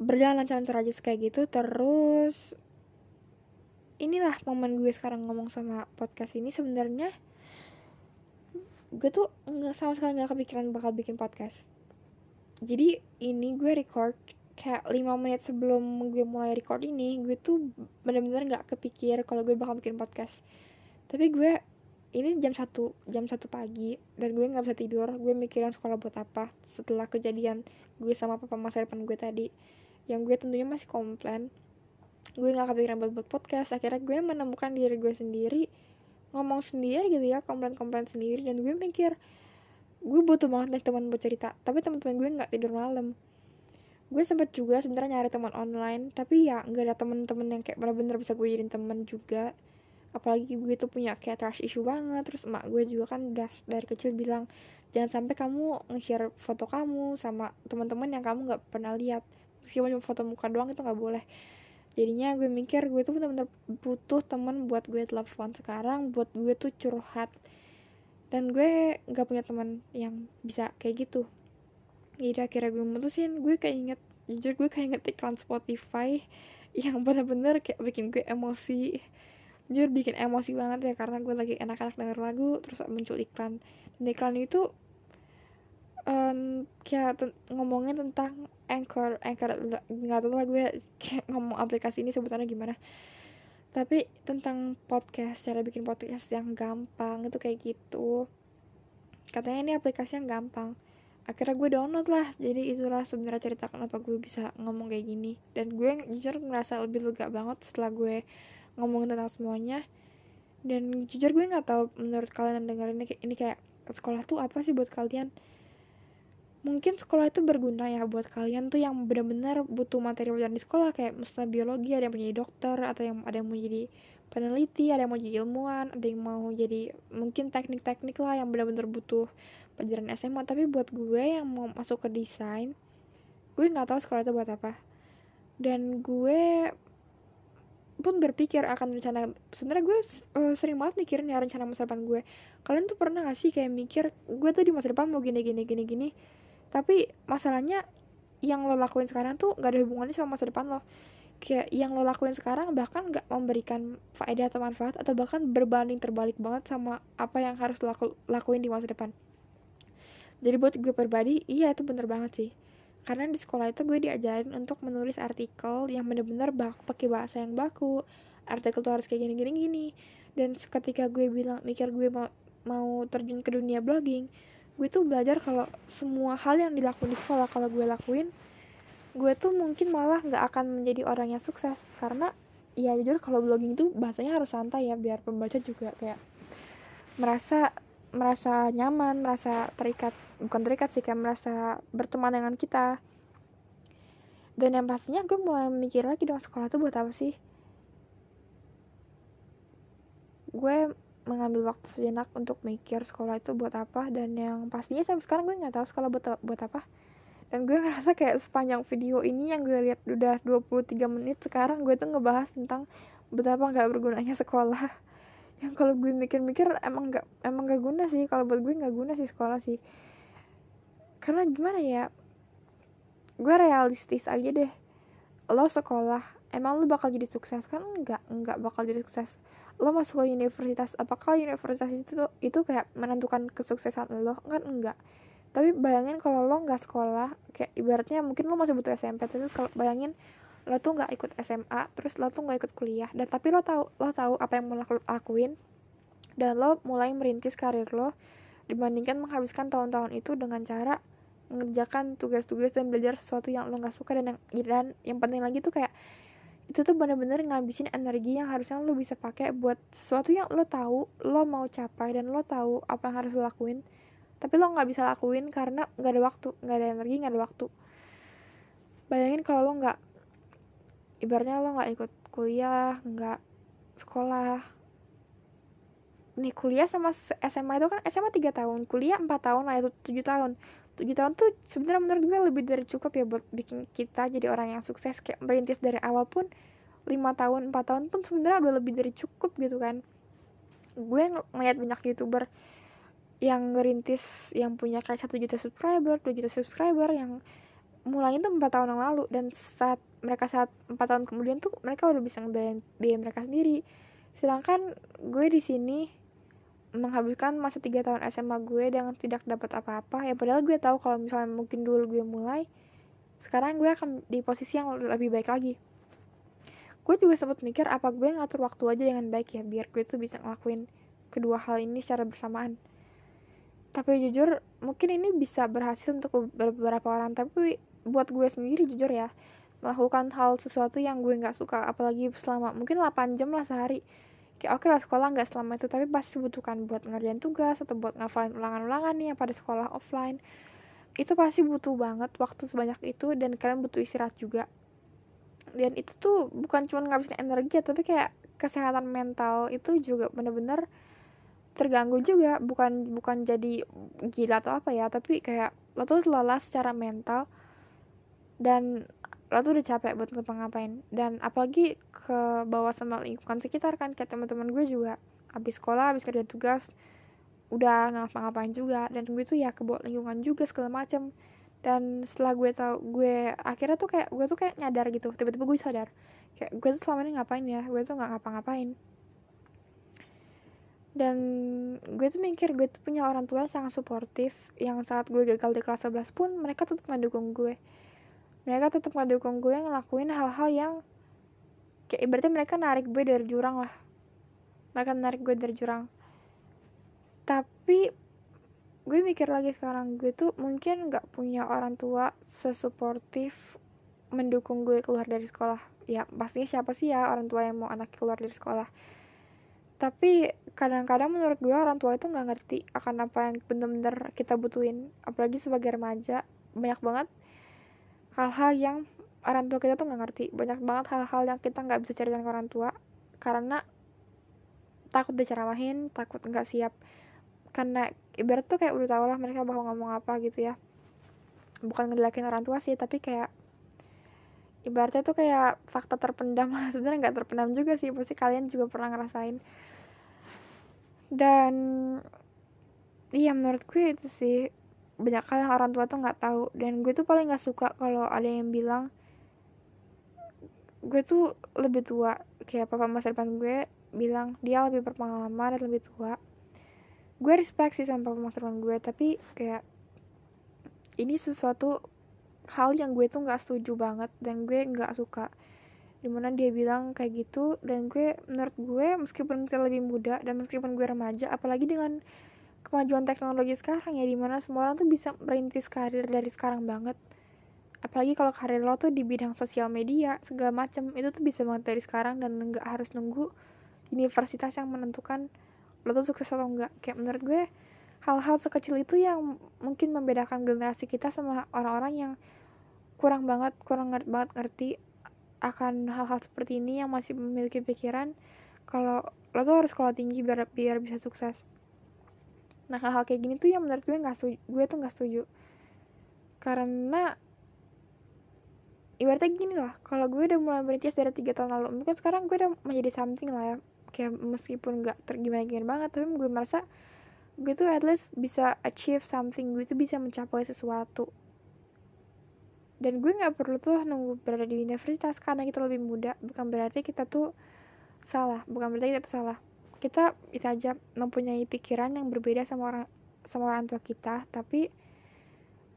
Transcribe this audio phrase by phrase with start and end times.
[0.00, 2.56] berjalan lancar-lancar aja kayak gitu terus
[4.00, 6.48] inilah momen gue sekarang ngomong sama podcast ini.
[6.48, 7.12] Sebenarnya
[8.90, 11.68] gue tuh nggak sama sekali nggak kepikiran bakal bikin podcast.
[12.64, 14.16] Jadi ini gue record
[14.56, 15.80] kayak 5 menit sebelum
[16.12, 17.72] gue mulai record ini gue tuh
[18.04, 20.40] bener-bener nggak kepikir kalau gue bakal bikin podcast.
[21.12, 21.60] Tapi gue
[22.10, 25.12] ini jam satu jam satu pagi dan gue nggak bisa tidur.
[25.20, 27.68] Gue mikirin sekolah buat apa setelah kejadian
[28.00, 29.52] gue sama papa masa depan gue tadi
[30.10, 31.54] yang gue tentunya masih komplain.
[32.34, 33.70] Gue nggak kepikiran buat buat podcast.
[33.70, 35.70] Akhirnya gue menemukan diri gue sendiri
[36.30, 38.42] ngomong sendiri gitu ya komplain-komplain sendiri.
[38.42, 39.14] Dan gue mikir
[40.02, 41.54] gue butuh banget nih teman buat cerita.
[41.62, 43.14] Tapi teman-teman gue nggak tidur malam.
[44.10, 46.10] Gue sempet juga sebenarnya nyari teman online.
[46.10, 49.54] Tapi ya nggak ada teman-teman yang kayak benar-benar bisa gue jadiin teman juga.
[50.10, 52.26] Apalagi gue tuh punya kayak trust issue banget.
[52.26, 54.50] Terus emak gue juga kan udah dari kecil bilang
[54.90, 59.22] jangan sampai kamu nge-share foto kamu sama teman-teman yang kamu nggak pernah lihat
[59.64, 61.24] meskipun cuma foto muka doang itu nggak boleh.
[61.98, 63.50] Jadinya gue mikir gue tuh bener-bener
[63.82, 67.28] butuh temen buat gue telepon sekarang buat gue tuh curhat.
[68.30, 71.26] Dan gue nggak punya teman yang bisa kayak gitu.
[72.20, 76.22] Jadi akhirnya gue mutusin gue kayak inget jujur gue kayak inget iklan Spotify
[76.78, 79.02] yang bener-bener kayak bikin gue emosi.
[79.66, 83.58] Jujur bikin emosi banget ya karena gue lagi enak-enak denger lagu terus muncul iklan.
[83.98, 84.70] Dan iklan itu
[86.06, 87.18] um, kayak
[87.50, 89.50] ngomongin tentang anchor anchor
[89.90, 90.64] nggak tahu lah gue
[91.30, 92.78] ngomong aplikasi ini sebutannya gimana.
[93.70, 98.26] Tapi tentang podcast cara bikin podcast yang gampang itu kayak gitu.
[99.30, 100.74] Katanya ini aplikasi yang gampang.
[101.26, 102.34] Akhirnya gue download lah.
[102.42, 105.38] Jadi itulah sebenarnya cerita kenapa gue bisa ngomong kayak gini.
[105.54, 108.26] Dan gue jujur ngerasa lebih lega banget setelah gue
[108.74, 109.86] ngomongin tentang semuanya.
[110.66, 114.74] Dan jujur gue nggak tahu menurut kalian yang dengerin ini kayak sekolah tuh apa sih
[114.74, 115.30] buat kalian
[116.60, 120.90] mungkin sekolah itu berguna ya buat kalian tuh yang benar-benar butuh materi pelajaran di sekolah
[120.92, 123.82] kayak misalnya biologi ada yang mau dokter atau yang ada yang mau jadi
[124.28, 128.84] peneliti ada yang mau jadi ilmuwan ada yang mau jadi mungkin teknik-teknik lah yang benar-benar
[128.84, 129.24] butuh
[129.80, 132.76] pelajaran SMA tapi buat gue yang mau masuk ke desain
[133.60, 134.72] gue nggak tahu sekolah itu buat apa.
[135.60, 136.72] Dan gue
[138.00, 139.98] pun berpikir akan rencana sebenarnya gue
[140.40, 142.24] uh, sering banget mikirin ya rencana masa depan gue.
[142.64, 145.68] Kalian tuh pernah gak sih kayak mikir gue tuh di masa depan mau gini gini
[145.68, 146.08] gini gini
[146.70, 147.82] tapi masalahnya
[148.40, 150.80] yang lo lakuin sekarang tuh gak ada hubungannya sama masa depan lo.
[151.40, 156.36] Kayak yang lo lakuin sekarang bahkan gak memberikan faedah atau manfaat atau bahkan berbanding terbalik
[156.40, 159.12] banget sama apa yang harus lo laku lakuin di masa depan.
[160.40, 162.50] Jadi buat gue pribadi iya itu bener banget sih.
[163.04, 167.52] Karena di sekolah itu gue diajarin untuk menulis artikel yang bener-bener bak pakai bahasa yang
[167.52, 168.04] baku.
[168.48, 169.86] Artikel tuh harus kayak gini gini gini
[170.38, 172.30] dan ketika gue bilang mikir gue mau
[172.68, 174.28] mau terjun ke dunia blogging
[174.80, 178.32] gue tuh belajar kalau semua hal yang dilakuin di sekolah kalau gue lakuin
[179.12, 181.76] gue tuh mungkin malah nggak akan menjadi orang yang sukses.
[181.98, 182.30] Karena
[182.78, 186.16] ya jujur kalau blogging itu bahasanya harus santai ya biar pembaca juga kayak
[187.18, 187.74] merasa
[188.14, 193.02] merasa nyaman merasa terikat bukan terikat sih kayak merasa berteman dengan kita.
[194.54, 197.36] Dan yang pastinya gue mulai mikir lagi dong sekolah tuh buat apa sih?
[200.50, 200.94] Gue
[201.30, 205.62] mengambil waktu sejenak untuk mikir sekolah itu buat apa dan yang pastinya sampai sekarang gue
[205.62, 206.82] nggak tahu sekolah buat buat apa.
[207.50, 211.94] Dan gue ngerasa kayak sepanjang video ini yang gue lihat udah 23 menit sekarang gue
[211.94, 212.90] tuh ngebahas tentang
[213.30, 214.90] betapa nggak bergunanya sekolah.
[215.62, 219.12] Yang kalau gue mikir-mikir emang nggak emang nggak guna sih kalau buat gue nggak guna
[219.18, 219.78] sih sekolah sih.
[221.20, 222.04] Karena gimana ya
[223.36, 224.70] gue realistis aja deh.
[225.50, 226.22] Lo sekolah
[226.54, 227.66] emang lo bakal jadi sukses?
[227.66, 229.36] Kan enggak enggak bakal jadi sukses
[229.80, 234.36] lo masuk ke universitas apakah universitas itu itu kayak menentukan kesuksesan lo?
[234.44, 234.96] Kan enggak.
[235.50, 239.72] Tapi bayangin kalau lo nggak sekolah kayak ibaratnya mungkin lo masih butuh SMP tapi kalau
[239.76, 240.16] bayangin
[240.68, 243.88] lo tuh nggak ikut SMA terus lo tuh nggak ikut kuliah dan tapi lo tahu
[243.96, 245.56] lo tahu apa yang mau lakuin
[246.36, 248.12] dan lo mulai merintis karir lo
[248.68, 251.02] dibandingkan menghabiskan tahun-tahun itu dengan cara
[251.50, 255.58] mengerjakan tugas-tugas dan belajar sesuatu yang lo nggak suka dan yang dan yang penting lagi
[255.58, 255.90] tuh kayak
[256.70, 261.10] itu tuh bener-bener ngabisin energi yang harusnya lo bisa pakai buat sesuatu yang lo tahu
[261.26, 263.82] lo mau capai dan lo tahu apa yang harus lo lakuin.
[264.38, 267.66] Tapi lo nggak bisa lakuin karena nggak ada waktu nggak ada energi nggak ada waktu.
[269.10, 269.98] Bayangin kalau lo nggak
[271.26, 273.38] ibaratnya lo nggak ikut kuliah nggak
[273.98, 274.62] sekolah.
[276.38, 277.10] Nih kuliah sama
[277.50, 280.50] SMA itu kan SMA 3 tahun kuliah 4 tahun lah itu 7 tahun
[281.00, 284.76] 7 tahun tuh sebenarnya menurut gue lebih dari cukup ya buat bikin kita jadi orang
[284.76, 285.16] yang sukses.
[285.24, 286.44] Kayak merintis dari awal pun
[287.08, 290.04] 5 tahun 4 tahun pun sebenarnya udah lebih dari cukup gitu kan.
[290.94, 292.44] Gue ng ngeliat banyak youtuber
[293.40, 294.20] yang ngerintis
[294.52, 297.40] yang punya kayak satu juta subscriber 2 juta subscriber yang
[298.04, 299.24] mulainya tuh empat tahun yang lalu.
[299.32, 303.80] Dan saat mereka saat empat tahun kemudian tuh mereka udah bisa ngebiayain biaya mereka sendiri.
[304.36, 306.19] Sedangkan gue di sini
[306.90, 311.22] menghabiskan masa tiga tahun SMA gue dengan tidak dapat apa-apa ya padahal gue tahu kalau
[311.22, 312.66] misalnya mungkin dulu gue mulai
[313.46, 315.74] sekarang gue akan di posisi yang lebih baik lagi.
[317.00, 320.20] Gue juga sempat mikir apa gue ngatur waktu aja dengan baik ya biar gue tuh
[320.20, 320.86] bisa ngelakuin
[321.32, 322.76] kedua hal ini secara bersamaan.
[323.90, 329.28] Tapi jujur mungkin ini bisa berhasil untuk beberapa orang tapi buat gue sendiri jujur ya
[329.80, 334.04] melakukan hal sesuatu yang gue nggak suka apalagi selama mungkin 8 jam lah sehari
[334.60, 337.96] kayak oke okay lah sekolah nggak selama itu tapi pasti butuhkan buat ngerjain tugas atau
[337.96, 340.36] buat ngafalin ulangan-ulangan nih yang pada sekolah offline.
[341.16, 344.68] Itu pasti butuh banget waktu sebanyak itu dan kalian butuh istirahat juga.
[345.72, 350.84] Dan itu tuh bukan cuma ngabisin energi tapi kayak kesehatan mental itu juga bener-bener
[351.80, 352.60] terganggu juga.
[352.60, 353.88] Bukan bukan jadi
[354.20, 357.48] gila atau apa ya tapi kayak lo tuh lelah secara mental.
[358.60, 359.08] Dan
[359.50, 361.02] lo tuh udah capek buat ngapa-ngapain.
[361.10, 365.18] Dan apalagi ke bawah sama lingkungan sekitar kan kayak teman-teman gue juga.
[365.50, 366.86] Habis sekolah habis kerja tugas
[367.74, 369.10] udah ngapa-ngapain juga.
[369.10, 371.34] Dan gue tuh ya ke bawah lingkungan juga segala macem.
[371.82, 375.34] Dan setelah gue tau gue akhirnya tuh kayak gue tuh kayak nyadar gitu.
[375.34, 376.08] Tiba-tiba gue sadar
[376.54, 377.82] kayak gue tuh selama ini ngapain ya?
[377.90, 378.94] Gue tuh nggak ngapa-ngapain.
[381.10, 381.36] Dan
[382.06, 385.74] gue tuh mikir gue tuh punya orang tua yang sangat suportif yang saat gue gagal
[385.74, 387.74] di kelas 11 pun mereka tetap mendukung gue
[388.68, 390.92] mereka tetap ngedukung gue ngelakuin hal-hal yang
[392.10, 393.92] kayak ibaratnya mereka narik gue dari jurang lah.
[394.92, 396.10] Mereka narik gue dari jurang.
[397.46, 398.10] Tapi
[399.06, 403.56] gue mikir lagi sekarang gue tuh mungkin nggak punya orang tua sesuportif
[404.30, 405.80] mendukung gue keluar dari sekolah.
[406.10, 408.86] Ya pastinya siapa sih ya orang tua yang mau anak keluar dari sekolah?
[410.00, 415.08] Tapi kadang-kadang menurut gue orang tua itu nggak ngerti akan apa yang bener-bener kita butuhin.
[415.24, 416.44] Apalagi sebagai remaja
[416.74, 417.26] banyak banget
[418.38, 418.96] hal-hal yang
[419.46, 420.44] orang tua kita tuh nggak ngerti.
[420.52, 422.90] Banyak banget hal-hal yang kita nggak bisa ceritain ke orang tua.
[423.40, 423.80] Karena
[425.10, 426.92] takut diceramahin takut nggak siap.
[427.74, 430.74] Karena ibarat tuh kayak udah tau lah mereka bakal ngomong apa gitu ya.
[431.80, 433.48] Bukan ngedelakin orang tua sih tapi kayak
[434.84, 436.88] ibaratnya tuh kayak fakta terpendam lah.
[436.92, 439.58] Sebenarnya nggak terpendam juga sih pasti kalian juga pernah ngerasain.
[441.30, 441.74] Dan
[443.30, 444.79] iya menurut gue itu sih
[445.20, 446.62] banyak hal yang orang tua tuh nggak tahu.
[446.72, 449.12] Dan gue tuh paling nggak suka kalau ada yang bilang
[451.04, 452.40] gue tuh lebih tua.
[452.64, 456.40] Kayak papa masa depan gue bilang dia lebih berpengalaman dan lebih tua.
[457.40, 459.84] Gue respect sih sama papa masa depan gue tapi kayak
[461.20, 462.00] ini sesuatu
[462.72, 465.52] hal yang gue tuh nggak setuju banget dan gue nggak suka.
[466.20, 470.60] Di mana dia bilang kayak gitu dan gue menurut gue meskipun kita lebih muda dan
[470.60, 472.20] meskipun gue remaja apalagi dengan
[472.90, 477.14] kemajuan teknologi sekarang ya di mana semua orang tuh bisa merintis karir dari sekarang banget.
[478.02, 481.94] Apalagi kalau karir lo tuh di bidang sosial media segala macam itu tuh bisa banget
[481.94, 483.54] dari sekarang dan nggak harus nunggu
[484.10, 485.46] universitas yang menentukan
[486.02, 487.62] lo tuh sukses atau enggak kayak menurut gue
[488.26, 492.32] hal-hal sekecil itu yang mungkin membedakan generasi kita sama orang-orang yang
[493.20, 494.88] kurang banget kurang ngerti banget ngerti
[495.60, 498.32] akan hal-hal seperti ini yang masih memiliki pikiran
[498.88, 501.60] kalau lo tuh harus sekolah tinggi biar biar bisa sukses
[502.90, 505.42] nah hal-hal kayak gini tuh yang menurut gue nggak setuju gue tuh nggak setuju.
[506.58, 507.38] Karena
[509.22, 512.58] ibaratnya gini lah kalau gue udah mulai berintis dari tiga tahun lalu mungkin sekarang gue
[512.58, 513.76] udah menjadi something lah ya.
[514.10, 516.82] Kayak meskipun nggak tergimana gimana banget tapi gue merasa
[517.54, 521.30] gue tuh at least bisa achieve something gue tuh bisa mencapai sesuatu.
[523.00, 527.00] Dan gue nggak perlu tuh nunggu berada di universitas karena kita lebih muda bukan berarti
[527.06, 527.54] kita tuh
[528.28, 529.58] salah bukan berarti kita tuh salah
[530.00, 533.06] kita bisa aja mempunyai pikiran yang berbeda sama orang
[533.46, 534.88] sama orang tua kita tapi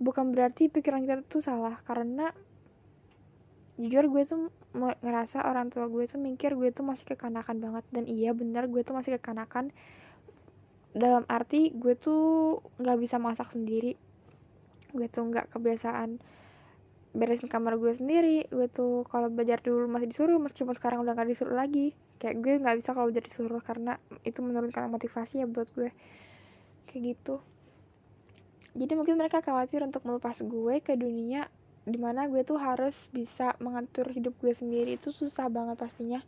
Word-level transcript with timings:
bukan 0.04 0.36
berarti 0.36 0.68
pikiran 0.68 1.08
kita 1.08 1.24
tuh 1.26 1.40
salah 1.40 1.80
karena 1.88 2.36
jujur 3.80 4.06
gue 4.06 4.24
tuh 4.30 4.54
ngerasa 4.74 5.46
orang 5.50 5.74
tua 5.74 5.90
gue 5.90 6.06
tuh 6.06 6.22
mikir 6.22 6.54
gue 6.54 6.70
tuh 6.70 6.86
masih 6.86 7.06
kekanakan 7.10 7.58
banget 7.62 7.86
dan 7.90 8.04
iya 8.06 8.34
bener 8.34 8.70
gue 8.70 8.82
tuh 8.86 8.94
masih 8.94 9.18
kekanakan. 9.18 9.74
Dalam 10.94 11.26
arti 11.26 11.74
gue 11.74 11.98
tuh 11.98 12.62
nggak 12.78 12.98
bisa 13.02 13.18
masak 13.18 13.50
sendiri. 13.50 13.98
Gue 14.94 15.10
tuh 15.10 15.26
nggak 15.26 15.50
kebiasaan 15.50 16.22
beresin 17.18 17.50
kamar 17.50 17.82
gue 17.82 17.98
sendiri. 17.98 18.46
Gue 18.50 18.70
tuh 18.70 19.06
kalau 19.10 19.34
belajar 19.34 19.58
dulu 19.62 19.90
masih 19.90 20.14
disuruh 20.14 20.38
meskipun 20.38 20.78
sekarang 20.78 21.02
udah 21.02 21.18
nggak 21.18 21.34
disuruh 21.34 21.58
lagi 21.58 21.98
kayak 22.24 22.40
gue 22.40 22.56
nggak 22.56 22.80
bisa 22.80 22.96
kalau 22.96 23.12
jadi 23.12 23.28
suruh 23.36 23.60
karena 23.60 24.00
itu 24.24 24.40
menurunkan 24.40 24.88
motivasi 24.88 25.44
ya 25.44 25.48
buat 25.52 25.68
gue. 25.76 25.92
Kayak 26.88 27.02
gitu. 27.20 27.44
Jadi 28.80 28.94
mungkin 28.96 29.20
mereka 29.20 29.44
khawatir 29.44 29.84
untuk 29.84 30.08
melepas 30.08 30.40
gue 30.40 30.80
ke 30.80 30.96
dunia 30.96 31.52
di 31.84 32.00
mana 32.00 32.32
gue 32.32 32.48
tuh 32.48 32.56
harus 32.56 32.96
bisa 33.12 33.60
mengatur 33.60 34.08
hidup 34.16 34.32
gue 34.40 34.56
sendiri. 34.56 34.96
Itu 34.96 35.12
susah 35.12 35.52
banget 35.52 35.76
pastinya. 35.76 36.24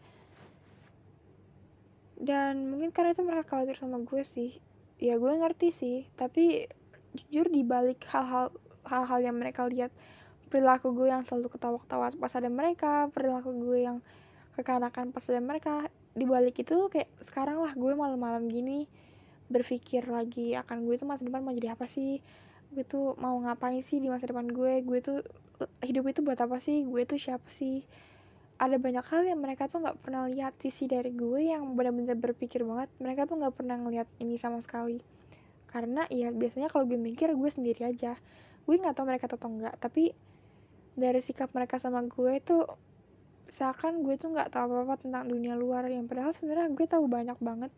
Dan 2.20 2.68
mungkin 2.68 2.92
karena 2.92 3.16
itu 3.16 3.24
mereka 3.24 3.56
khawatir 3.56 3.80
sama 3.80 4.04
gue 4.04 4.22
sih. 4.28 4.60
Ya 5.00 5.16
gue 5.16 5.32
ngerti 5.32 5.72
sih. 5.72 5.98
Tapi 6.20 6.68
jujur 7.16 7.48
di 7.48 7.64
balik 7.64 8.04
hal-hal 8.12 8.52
hal-hal 8.84 9.20
yang 9.24 9.40
mereka 9.40 9.64
lihat 9.64 9.96
perilaku 10.52 10.94
gue 10.94 11.10
yang 11.10 11.26
selalu 11.26 11.52
ketawa-ketawa 11.52 12.14
pas 12.16 12.34
ada 12.38 12.48
mereka 12.48 13.10
perilaku 13.10 13.52
gue 13.56 13.80
yang 13.82 13.98
kekanakan 14.56 15.12
pas 15.12 15.28
ada 15.28 15.44
mereka 15.44 15.92
di 16.16 16.24
balik 16.24 16.64
itu 16.64 16.88
kayak 16.88 17.12
sekarang 17.28 17.60
lah 17.60 17.76
gue 17.76 17.92
malam-malam 17.92 18.48
gini 18.48 18.88
berpikir 19.46 20.10
lagi 20.10 20.58
akan 20.58 20.90
gue 20.90 20.96
tuh 20.98 21.06
masa 21.06 21.22
depan 21.22 21.46
mau 21.46 21.54
jadi 21.54 21.78
apa 21.78 21.86
sih? 21.86 22.22
Gue 22.74 22.84
tuh 22.86 23.14
mau 23.22 23.38
ngapain 23.38 23.82
sih 23.86 24.02
di 24.02 24.10
masa 24.10 24.26
depan 24.26 24.50
gue? 24.50 24.82
Gue 24.82 25.00
tuh 25.06 25.22
hidup 25.86 26.10
itu 26.10 26.20
buat 26.26 26.40
apa 26.42 26.58
sih? 26.58 26.82
Gue 26.82 27.06
tuh 27.06 27.22
siapa 27.22 27.46
sih? 27.54 27.86
Ada 28.58 28.80
banyak 28.80 29.06
hal 29.06 29.22
yang 29.28 29.40
mereka 29.44 29.68
tuh 29.70 29.84
nggak 29.84 30.02
pernah 30.02 30.26
lihat 30.32 30.56
sisi 30.64 30.90
dari 30.90 31.12
gue 31.14 31.52
yang 31.52 31.78
benar-benar 31.78 32.18
berpikir 32.18 32.66
banget. 32.66 32.90
Mereka 32.98 33.30
tuh 33.30 33.38
nggak 33.38 33.54
pernah 33.54 33.78
ngeliat 33.78 34.10
ini 34.18 34.40
sama 34.42 34.58
sekali. 34.64 34.98
Karena 35.70 36.08
ya 36.10 36.34
biasanya 36.34 36.72
kalau 36.72 36.90
gue 36.90 36.98
mikir 36.98 37.30
gue 37.36 37.52
sendiri 37.52 37.86
aja. 37.86 38.18
Gue 38.66 38.82
nggak 38.82 38.98
tahu 38.98 39.06
mereka 39.06 39.30
tahu 39.30 39.38
atau 39.46 39.50
enggak 39.52 39.76
tapi 39.78 40.16
dari 40.96 41.20
sikap 41.20 41.52
mereka 41.52 41.76
sama 41.78 42.02
gue 42.08 42.40
tuh 42.42 42.64
seakan 43.50 44.02
gue 44.02 44.16
tuh 44.18 44.34
nggak 44.34 44.52
tahu 44.54 44.68
apa-apa 44.72 45.02
tentang 45.02 45.30
dunia 45.30 45.54
luar 45.54 45.86
yang 45.88 46.10
padahal 46.10 46.34
sebenarnya 46.34 46.74
gue 46.74 46.88
tahu 46.90 47.06
banyak 47.06 47.38
banget 47.40 47.72